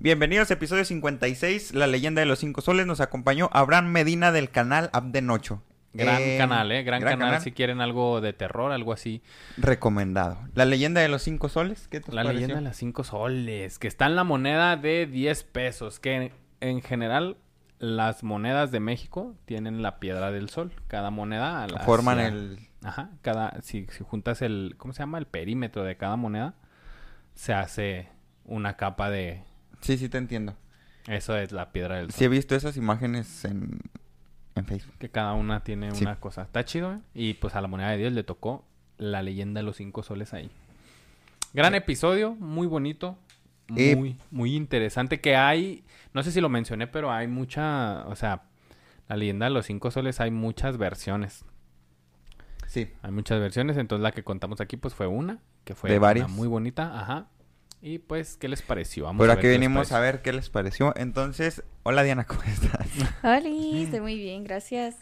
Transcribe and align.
Bienvenidos 0.00 0.50
a 0.50 0.54
episodio 0.54 0.84
56, 0.84 1.74
La 1.74 1.86
leyenda 1.86 2.20
de 2.20 2.26
los 2.26 2.38
cinco 2.38 2.60
soles. 2.60 2.86
Nos 2.86 3.00
acompañó 3.00 3.50
Abraham 3.52 3.86
Medina 3.88 4.30
del 4.30 4.50
canal 4.50 4.90
Abdenocho. 4.92 5.62
Gran 5.92 6.20
Eh, 6.22 6.36
canal, 6.38 6.70
¿eh? 6.70 6.82
Gran, 6.84 7.00
gran 7.00 7.14
canal, 7.14 7.28
canal. 7.28 7.42
si 7.42 7.50
quieren 7.50 7.80
algo 7.80 8.20
de 8.20 8.32
terror, 8.32 8.70
algo 8.70 8.92
así. 8.92 9.22
Recomendado. 9.56 10.38
La 10.54 10.66
leyenda 10.66 11.00
de 11.00 11.08
los 11.08 11.22
cinco 11.22 11.48
soles, 11.48 11.88
¿qué 11.88 12.00
te 12.00 12.12
La 12.12 12.22
pareció? 12.22 12.32
leyenda 12.34 12.56
de 12.56 12.60
las 12.62 12.76
cinco 12.76 13.02
soles, 13.02 13.78
que 13.78 13.88
está 13.88 14.06
en 14.06 14.14
la 14.14 14.22
moneda 14.24 14.76
de 14.76 15.06
10 15.06 15.42
pesos, 15.44 15.98
que 15.98 16.32
en 16.60 16.82
general 16.82 17.36
las 17.80 18.22
monedas 18.22 18.70
de 18.70 18.80
México 18.80 19.34
tienen 19.46 19.82
la 19.82 19.98
piedra 19.98 20.30
del 20.30 20.48
sol. 20.50 20.72
Cada 20.86 21.10
moneda 21.10 21.66
la- 21.66 21.80
Forman 21.80 22.18
hacia- 22.18 22.28
el... 22.28 22.58
Ajá, 22.84 23.10
cada 23.22 23.60
si, 23.62 23.86
si 23.90 24.04
juntas 24.04 24.40
el 24.42 24.74
¿cómo 24.78 24.92
se 24.94 25.00
llama? 25.00 25.18
el 25.18 25.26
perímetro 25.26 25.82
de 25.82 25.96
cada 25.96 26.14
moneda 26.14 26.54
se 27.34 27.52
hace 27.52 28.08
una 28.44 28.76
capa 28.76 29.10
de 29.10 29.42
Sí, 29.80 29.96
sí 29.98 30.08
te 30.08 30.18
entiendo. 30.18 30.54
eso 31.06 31.36
es 31.36 31.52
la 31.52 31.72
piedra 31.72 31.96
del 31.96 32.10
sol. 32.10 32.18
Sí 32.18 32.24
he 32.24 32.28
visto 32.28 32.54
esas 32.54 32.76
imágenes 32.76 33.44
en, 33.44 33.78
en 34.54 34.64
Facebook. 34.66 34.94
Que 34.98 35.08
cada 35.10 35.32
una 35.34 35.64
tiene 35.64 35.90
Sí. 35.92 36.04
una 36.04 36.20
cosa. 36.20 36.42
Está 36.42 36.64
chido, 36.64 36.92
¿eh? 36.94 36.98
Y 37.14 37.34
pues 37.34 37.54
a 37.54 37.60
la 37.60 37.68
moneda 37.68 37.90
de 37.90 37.96
Dios 37.98 38.12
le 38.12 38.22
tocó 38.24 38.64
la 38.98 39.22
leyenda 39.22 39.60
de 39.60 39.64
los 39.64 39.76
cinco 39.76 40.02
soles 40.02 40.34
ahí. 40.34 40.50
Gran 41.54 41.74
episodio, 41.74 42.34
muy 42.34 42.66
bonito, 42.66 43.16
Eh, 43.76 43.96
muy, 43.96 44.16
muy 44.30 44.54
interesante. 44.56 45.20
Que 45.20 45.36
hay, 45.36 45.84
no 46.14 46.22
sé 46.22 46.32
si 46.32 46.40
lo 46.40 46.48
mencioné, 46.48 46.86
pero 46.86 47.10
hay 47.12 47.26
mucha, 47.28 48.06
o 48.06 48.16
sea, 48.16 48.42
la 49.08 49.16
leyenda 49.16 49.44
de 49.46 49.50
los 49.50 49.66
cinco 49.66 49.90
soles 49.90 50.20
hay 50.20 50.30
muchas 50.30 50.76
versiones. 50.78 51.44
Sí. 52.66 52.90
Hay 53.02 53.10
muchas 53.12 53.40
versiones, 53.40 53.76
entonces 53.78 54.02
la 54.02 54.12
que 54.12 54.22
contamos 54.24 54.60
aquí 54.60 54.76
pues 54.76 54.94
fue 54.94 55.06
una, 55.06 55.38
que 55.64 55.74
fue 55.74 55.90
De 55.90 55.96
una 55.98 56.06
varias. 56.06 56.30
muy 56.30 56.48
bonita, 56.48 56.98
ajá. 57.00 57.28
Y 57.80 57.98
pues, 57.98 58.36
¿qué 58.36 58.48
les 58.48 58.62
pareció? 58.62 59.04
Vamos 59.04 59.18
Por 59.20 59.30
a 59.30 59.34
aquí 59.34 59.42
ver 59.46 59.52
venimos 59.52 59.92
a 59.92 60.00
ver 60.00 60.20
qué 60.22 60.32
les 60.32 60.50
pareció. 60.50 60.92
Entonces, 60.96 61.62
hola 61.84 62.02
Diana, 62.02 62.24
¿cómo 62.26 62.42
estás? 62.42 62.88
Hola, 63.22 63.38
estoy 63.38 64.00
muy 64.00 64.16
bien, 64.16 64.42
gracias. 64.44 64.96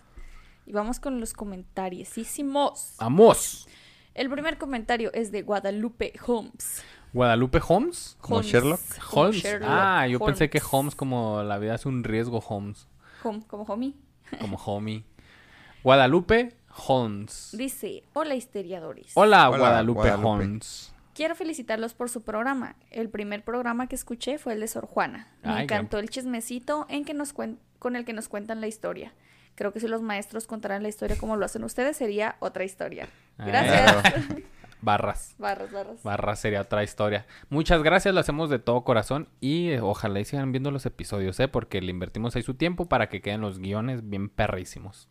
Y 0.66 0.72
vamos 0.72 1.00
con 1.00 1.18
los 1.20 1.32
comentariosísimos. 1.32 2.96
¡Vamos! 2.98 3.66
El 4.14 4.28
primer 4.30 4.58
comentario 4.58 5.10
es 5.14 5.30
de 5.32 5.42
Guadalupe 5.42 6.12
Holmes. 6.26 6.82
Guadalupe 7.12 7.60
Holmes. 7.66 8.16
¿Como 8.20 8.36
Holmes, 8.36 8.52
Sherlock? 8.52 8.80
Holmes. 9.12 9.36
Sherlock 9.36 9.70
ah, 9.70 10.06
yo 10.06 10.18
pensé 10.20 10.50
que 10.50 10.60
Holmes. 10.70 10.94
Como 10.94 11.42
la 11.42 11.58
vida 11.58 11.76
es 11.76 11.86
un 11.86 12.04
riesgo 12.04 12.40
Holmes. 12.46 12.88
Hom- 13.22 13.46
como 13.46 13.62
homie. 13.64 13.94
Como 14.40 14.56
homie. 14.58 15.04
Guadalupe 15.82 16.56
Holmes. 16.88 17.50
Dice, 17.52 18.02
hola 18.12 18.34
histeriadores. 18.34 19.12
Hola, 19.14 19.48
Hola, 19.48 19.58
Guadalupe, 19.58 20.00
Guadalupe. 20.00 20.26
Holmes. 20.28 20.92
Quiero 21.16 21.34
felicitarlos 21.34 21.94
por 21.94 22.10
su 22.10 22.22
programa. 22.22 22.76
El 22.90 23.08
primer 23.08 23.42
programa 23.42 23.86
que 23.88 23.94
escuché 23.96 24.36
fue 24.38 24.52
el 24.52 24.60
de 24.60 24.68
Sor 24.68 24.86
Juana. 24.86 25.28
Me 25.42 25.50
Ay, 25.52 25.62
encantó 25.64 25.98
el 25.98 26.10
chismecito 26.10 26.84
en 26.90 27.04
que 27.06 27.14
nos 27.14 27.34
cuen- 27.34 27.56
con 27.78 27.96
el 27.96 28.04
que 28.04 28.12
nos 28.12 28.28
cuentan 28.28 28.60
la 28.60 28.66
historia. 28.66 29.14
Creo 29.54 29.72
que 29.72 29.80
si 29.80 29.88
los 29.88 30.02
maestros 30.02 30.46
contaran 30.46 30.82
la 30.82 30.90
historia 30.90 31.16
como 31.16 31.36
lo 31.36 31.46
hacen 31.46 31.64
ustedes, 31.64 31.96
sería 31.96 32.36
otra 32.40 32.64
historia. 32.64 33.08
Gracias. 33.38 34.04
Barras. 34.82 35.34
barras, 35.38 35.72
barras. 35.72 36.02
Barras 36.02 36.38
sería 36.38 36.60
otra 36.60 36.84
historia. 36.84 37.26
Muchas 37.48 37.82
gracias, 37.82 38.14
lo 38.14 38.20
hacemos 38.20 38.50
de 38.50 38.58
todo 38.58 38.84
corazón 38.84 39.26
y 39.40 39.70
eh, 39.70 39.80
ojalá 39.80 40.20
y 40.20 40.24
sigan 40.26 40.52
viendo 40.52 40.70
los 40.70 40.84
episodios, 40.86 41.40
¿eh? 41.40 41.48
Porque 41.48 41.80
le 41.80 41.90
invertimos 41.90 42.36
ahí 42.36 42.42
su 42.42 42.54
tiempo 42.54 42.86
para 42.86 43.08
que 43.08 43.22
queden 43.22 43.40
los 43.40 43.58
guiones 43.58 44.08
bien 44.08 44.28
perrísimos. 44.28 45.08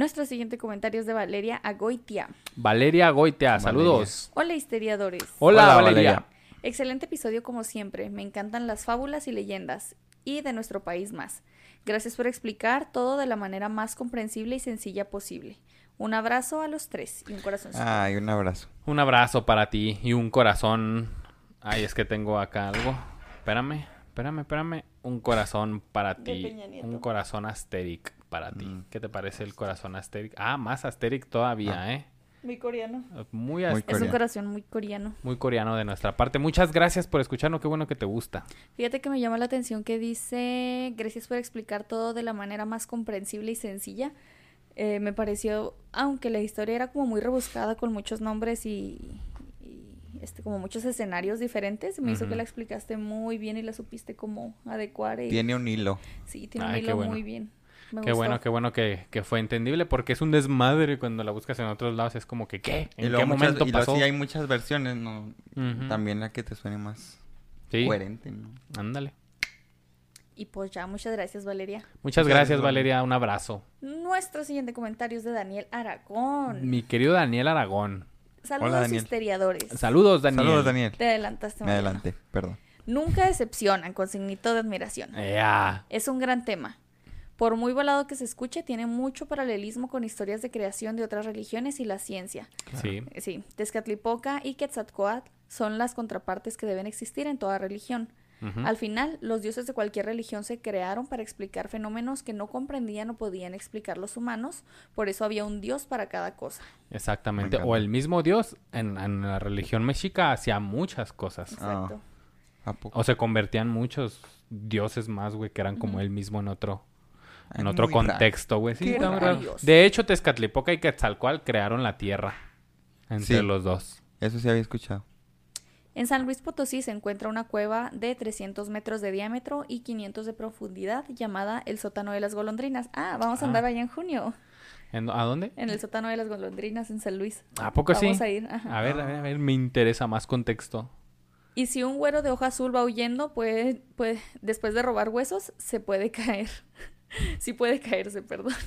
Nuestro 0.00 0.24
siguiente 0.24 0.56
comentario 0.56 0.98
es 0.98 1.04
de 1.04 1.12
Valeria 1.12 1.56
Agoitia. 1.56 2.30
Valeria 2.56 3.12
Valeria. 3.12 3.60
saludos. 3.60 4.30
Hola 4.32 4.54
histeriadores. 4.54 5.24
Hola, 5.40 5.64
Hola, 5.64 5.74
Valeria. 5.74 6.12
Valeria. 6.12 6.26
Excelente 6.62 7.04
episodio 7.04 7.42
como 7.42 7.64
siempre. 7.64 8.08
Me 8.08 8.22
encantan 8.22 8.66
las 8.66 8.86
fábulas 8.86 9.28
y 9.28 9.32
leyendas 9.32 9.96
y 10.24 10.40
de 10.40 10.54
nuestro 10.54 10.82
país 10.82 11.12
más. 11.12 11.42
Gracias 11.84 12.16
por 12.16 12.26
explicar 12.26 12.90
todo 12.90 13.18
de 13.18 13.26
la 13.26 13.36
manera 13.36 13.68
más 13.68 13.94
comprensible 13.94 14.56
y 14.56 14.60
sencilla 14.60 15.10
posible. 15.10 15.58
Un 15.98 16.14
abrazo 16.14 16.62
a 16.62 16.68
los 16.68 16.88
tres 16.88 17.22
y 17.28 17.34
un 17.34 17.42
corazón. 17.42 17.72
Ay, 17.74 18.16
un 18.16 18.26
abrazo. 18.30 18.68
Un 18.86 19.00
abrazo 19.00 19.44
para 19.44 19.68
ti 19.68 19.98
y 20.02 20.14
un 20.14 20.30
corazón. 20.30 21.10
Ay, 21.60 21.84
es 21.84 21.92
que 21.92 22.06
tengo 22.06 22.38
acá 22.38 22.70
algo. 22.70 22.94
Espérame, 23.36 23.84
espérame, 24.06 24.38
espérame. 24.38 24.84
Un 25.02 25.20
corazón 25.20 25.82
para 25.92 26.14
ti. 26.14 26.56
Un 26.84 27.00
corazón 27.00 27.44
asteric 27.44 28.14
para 28.30 28.52
ti. 28.52 28.64
Mm. 28.64 28.84
¿Qué 28.88 29.00
te 29.00 29.10
parece 29.10 29.44
el 29.44 29.54
corazón 29.54 29.94
asteric? 29.96 30.32
Ah, 30.38 30.56
más 30.56 30.86
asteric 30.86 31.26
todavía, 31.26 31.92
¿eh? 31.94 32.06
Muy 32.42 32.56
coreano. 32.56 33.04
Muy, 33.32 33.66
Muy 33.66 33.84
Es 33.86 34.00
un 34.00 34.08
corazón 34.08 34.46
muy 34.46 34.62
coreano. 34.62 35.14
muy 35.22 35.36
coreano 35.36 35.76
de 35.76 35.84
nuestra 35.84 36.16
parte. 36.16 36.38
Muchas 36.38 36.72
gracias 36.72 37.06
por 37.06 37.20
escucharnos. 37.20 37.60
Qué 37.60 37.68
bueno 37.68 37.86
que 37.86 37.96
te 37.96 38.06
gusta. 38.06 38.46
Fíjate 38.76 39.02
que 39.02 39.10
me 39.10 39.20
llama 39.20 39.36
la 39.36 39.44
atención 39.44 39.84
que 39.84 39.98
dice, 39.98 40.94
gracias 40.96 41.28
por 41.28 41.36
explicar 41.36 41.84
todo 41.84 42.14
de 42.14 42.22
la 42.22 42.32
manera 42.32 42.64
más 42.64 42.86
comprensible 42.86 43.52
y 43.52 43.56
sencilla. 43.56 44.12
Eh, 44.74 45.00
me 45.00 45.12
pareció, 45.12 45.74
aunque 45.92 46.30
la 46.30 46.40
historia 46.40 46.76
era 46.76 46.92
como 46.92 47.04
muy 47.04 47.20
rebuscada 47.20 47.74
con 47.74 47.92
muchos 47.92 48.22
nombres 48.22 48.64
y, 48.64 49.20
y, 49.60 49.98
este, 50.22 50.42
como 50.42 50.58
muchos 50.58 50.86
escenarios 50.86 51.40
diferentes, 51.40 52.00
me 52.00 52.12
hizo 52.12 52.26
que 52.26 52.36
la 52.36 52.42
explicaste 52.42 52.96
muy 52.96 53.36
bien 53.36 53.58
y 53.58 53.62
la 53.62 53.74
supiste 53.74 54.16
como 54.16 54.54
adecuar. 54.64 55.20
Y, 55.20 55.28
Tiene 55.28 55.54
un 55.54 55.68
hilo. 55.68 55.98
sí, 56.24 56.46
tiene 56.46 56.66
un 56.68 56.72
Ay, 56.72 56.82
hilo 56.84 56.96
bueno. 56.96 57.10
muy 57.12 57.22
bien. 57.22 57.50
Me 57.92 58.00
Qué 58.02 58.10
gustó. 58.12 58.16
bueno, 58.16 58.40
qué 58.40 58.48
bueno 58.48 58.72
que, 58.72 59.06
que 59.10 59.24
fue 59.24 59.40
entendible 59.40 59.84
porque 59.86 60.12
es 60.12 60.20
un 60.20 60.30
desmadre 60.30 60.98
cuando 60.98 61.24
la 61.24 61.32
buscas 61.32 61.58
en 61.58 61.66
otros 61.66 61.94
lados. 61.96 62.14
Es 62.14 62.24
como 62.26 62.46
que, 62.48 62.60
¿qué? 62.60 62.88
Y 62.96 63.06
¿En 63.06 63.12
qué 63.12 63.24
muchas- 63.24 63.28
momento 63.28 63.64
y 63.66 63.70
luego 63.70 63.78
pasó? 63.86 63.96
sí 63.96 64.02
hay 64.02 64.12
muchas 64.12 64.46
versiones, 64.46 64.96
¿no? 64.96 65.32
También 65.88 66.20
la 66.20 66.30
que 66.32 66.42
te 66.42 66.54
suene 66.54 66.78
más 66.78 67.18
Sí, 67.70 67.86
coherente, 67.86 68.30
¿no? 68.30 68.48
ándale. 68.78 69.12
Y 70.36 70.46
pues 70.46 70.70
ya, 70.70 70.86
muchas 70.86 71.12
gracias 71.12 71.44
Valeria. 71.44 71.84
Muchas 72.02 72.26
gracias, 72.26 72.60
Valeria. 72.62 73.02
Un 73.02 73.12
abrazo. 73.12 73.62
Nuestro 73.82 74.42
siguiente 74.44 74.72
comentario 74.72 75.18
es 75.18 75.24
de 75.24 75.32
Daniel 75.32 75.66
Aragón. 75.70 76.68
Mi 76.68 76.82
querido 76.82 77.12
Daniel 77.12 77.48
Aragón. 77.48 78.06
Saludos 78.42 78.70
Hola, 78.70 78.80
Daniel. 78.80 79.02
histeriadores. 79.02 79.66
Saludos, 79.78 80.22
Daniel. 80.22 80.44
Saludos, 80.44 80.64
Daniel. 80.64 80.92
Te 80.96 81.08
adelantaste. 81.10 81.62
Me 81.64 81.72
adelanté, 81.72 82.14
perdón. 82.30 82.56
Nunca 82.86 83.26
decepcionan, 83.26 83.92
con 83.92 84.08
signito 84.08 84.54
de 84.54 84.60
admiración. 84.60 85.10
Es 85.90 86.08
un 86.08 86.18
gran 86.18 86.44
tema. 86.46 86.78
Por 87.40 87.56
muy 87.56 87.72
volado 87.72 88.06
que 88.06 88.16
se 88.16 88.24
escuche, 88.24 88.62
tiene 88.62 88.84
mucho 88.84 89.24
paralelismo 89.24 89.88
con 89.88 90.04
historias 90.04 90.42
de 90.42 90.50
creación 90.50 90.94
de 90.96 91.04
otras 91.04 91.24
religiones 91.24 91.80
y 91.80 91.86
la 91.86 91.98
ciencia. 91.98 92.50
Sí. 92.74 93.02
Eh, 93.12 93.22
Sí, 93.22 93.42
Tezcatlipoca 93.56 94.42
y 94.44 94.56
Quetzalcoatl 94.56 95.30
son 95.48 95.78
las 95.78 95.94
contrapartes 95.94 96.58
que 96.58 96.66
deben 96.66 96.86
existir 96.86 97.26
en 97.26 97.38
toda 97.38 97.56
religión. 97.56 98.12
Al 98.64 98.76
final, 98.76 99.16
los 99.22 99.40
dioses 99.40 99.66
de 99.66 99.72
cualquier 99.72 100.04
religión 100.04 100.44
se 100.44 100.60
crearon 100.60 101.06
para 101.06 101.22
explicar 101.22 101.68
fenómenos 101.68 102.22
que 102.22 102.34
no 102.34 102.48
comprendían 102.48 103.08
o 103.08 103.14
podían 103.14 103.54
explicar 103.54 103.96
los 103.96 104.18
humanos, 104.18 104.62
por 104.94 105.08
eso 105.08 105.24
había 105.24 105.46
un 105.46 105.62
dios 105.62 105.86
para 105.86 106.10
cada 106.10 106.36
cosa. 106.36 106.62
Exactamente. 106.90 107.58
Me 107.58 107.64
O 107.64 107.74
el 107.74 107.88
mismo 107.88 108.22
Dios 108.22 108.54
en, 108.72 108.98
en 108.98 109.22
la 109.22 109.38
religión 109.38 109.82
mexica 109.84 110.32
hacía 110.32 110.60
muchas 110.60 111.14
cosas. 111.14 111.56
Ah. 111.60 111.84
Exacto. 111.84 112.00
¿A 112.66 112.72
poco? 112.74 112.98
O 112.98 113.02
se 113.02 113.16
convertían 113.16 113.68
muchos 113.68 114.20
dioses 114.50 115.08
más, 115.08 115.34
güey, 115.34 115.50
que 115.50 115.62
eran 115.62 115.76
como 115.76 116.00
él 116.00 116.10
mismo 116.10 116.40
en 116.40 116.48
otro 116.48 116.84
en 117.54 117.66
otro 117.66 117.86
muy 117.86 117.92
contexto, 117.92 118.58
güey. 118.58 118.74
Sí. 118.76 118.96
De 119.62 119.84
hecho, 119.84 120.06
Tezcatlipoca 120.06 120.72
y 120.72 120.78
Quetzalcoatl 120.78 121.44
crearon 121.44 121.82
la 121.82 121.96
tierra 121.96 122.34
entre 123.08 123.38
Sí. 123.38 123.42
los 123.42 123.64
dos. 123.64 124.02
Eso 124.20 124.38
sí 124.38 124.48
había 124.48 124.60
escuchado. 124.60 125.04
En 125.94 126.06
San 126.06 126.24
Luis 126.24 126.40
Potosí 126.40 126.82
se 126.82 126.92
encuentra 126.92 127.28
una 127.28 127.44
cueva 127.48 127.90
de 127.92 128.14
300 128.14 128.68
metros 128.70 129.00
de 129.00 129.10
diámetro 129.10 129.64
y 129.66 129.80
500 129.80 130.24
de 130.24 130.32
profundidad 130.32 131.04
llamada 131.08 131.62
el 131.66 131.78
sótano 131.78 132.12
de 132.12 132.20
las 132.20 132.34
golondrinas. 132.34 132.88
Ah, 132.92 133.16
vamos 133.18 133.42
a 133.42 133.46
andar 133.46 133.64
Ah. 133.64 133.68
allá 133.68 133.80
en 133.80 133.88
junio, 133.88 134.32
¿En- 134.92 135.10
¿A 135.10 135.24
dónde? 135.24 135.52
en 135.56 135.68
el 135.70 135.80
sótano 135.80 136.08
de 136.08 136.16
las 136.16 136.28
golondrinas 136.28 136.90
en 136.90 137.00
San 137.00 137.18
Luis. 137.18 137.44
¿A 137.60 137.72
poco 137.72 137.94
sí? 137.96 138.06
Vamos 138.06 138.20
a 138.20 138.28
ir. 138.28 138.46
ajá. 138.48 138.78
A 138.78 138.82
ver, 138.82 139.00
a 139.00 139.04
ver, 139.04 139.16
a 139.16 139.22
ver, 139.22 139.38
me 139.40 139.52
interesa 139.52 140.06
más 140.06 140.26
contexto. 140.28 140.88
Y 141.56 141.66
si 141.66 141.82
un 141.82 141.98
güero 141.98 142.22
de 142.22 142.30
hoja 142.30 142.46
azul 142.46 142.74
va 142.74 142.84
huyendo, 142.84 143.34
puede, 143.34 143.82
puede, 143.96 144.20
después 144.42 144.74
de 144.74 144.82
robar 144.82 145.08
huesos, 145.08 145.52
se 145.58 145.80
puede 145.80 146.10
caer. 146.12 146.48
sí 147.38 147.52
puede 147.52 147.80
caerse, 147.80 148.22
perdón. 148.22 148.54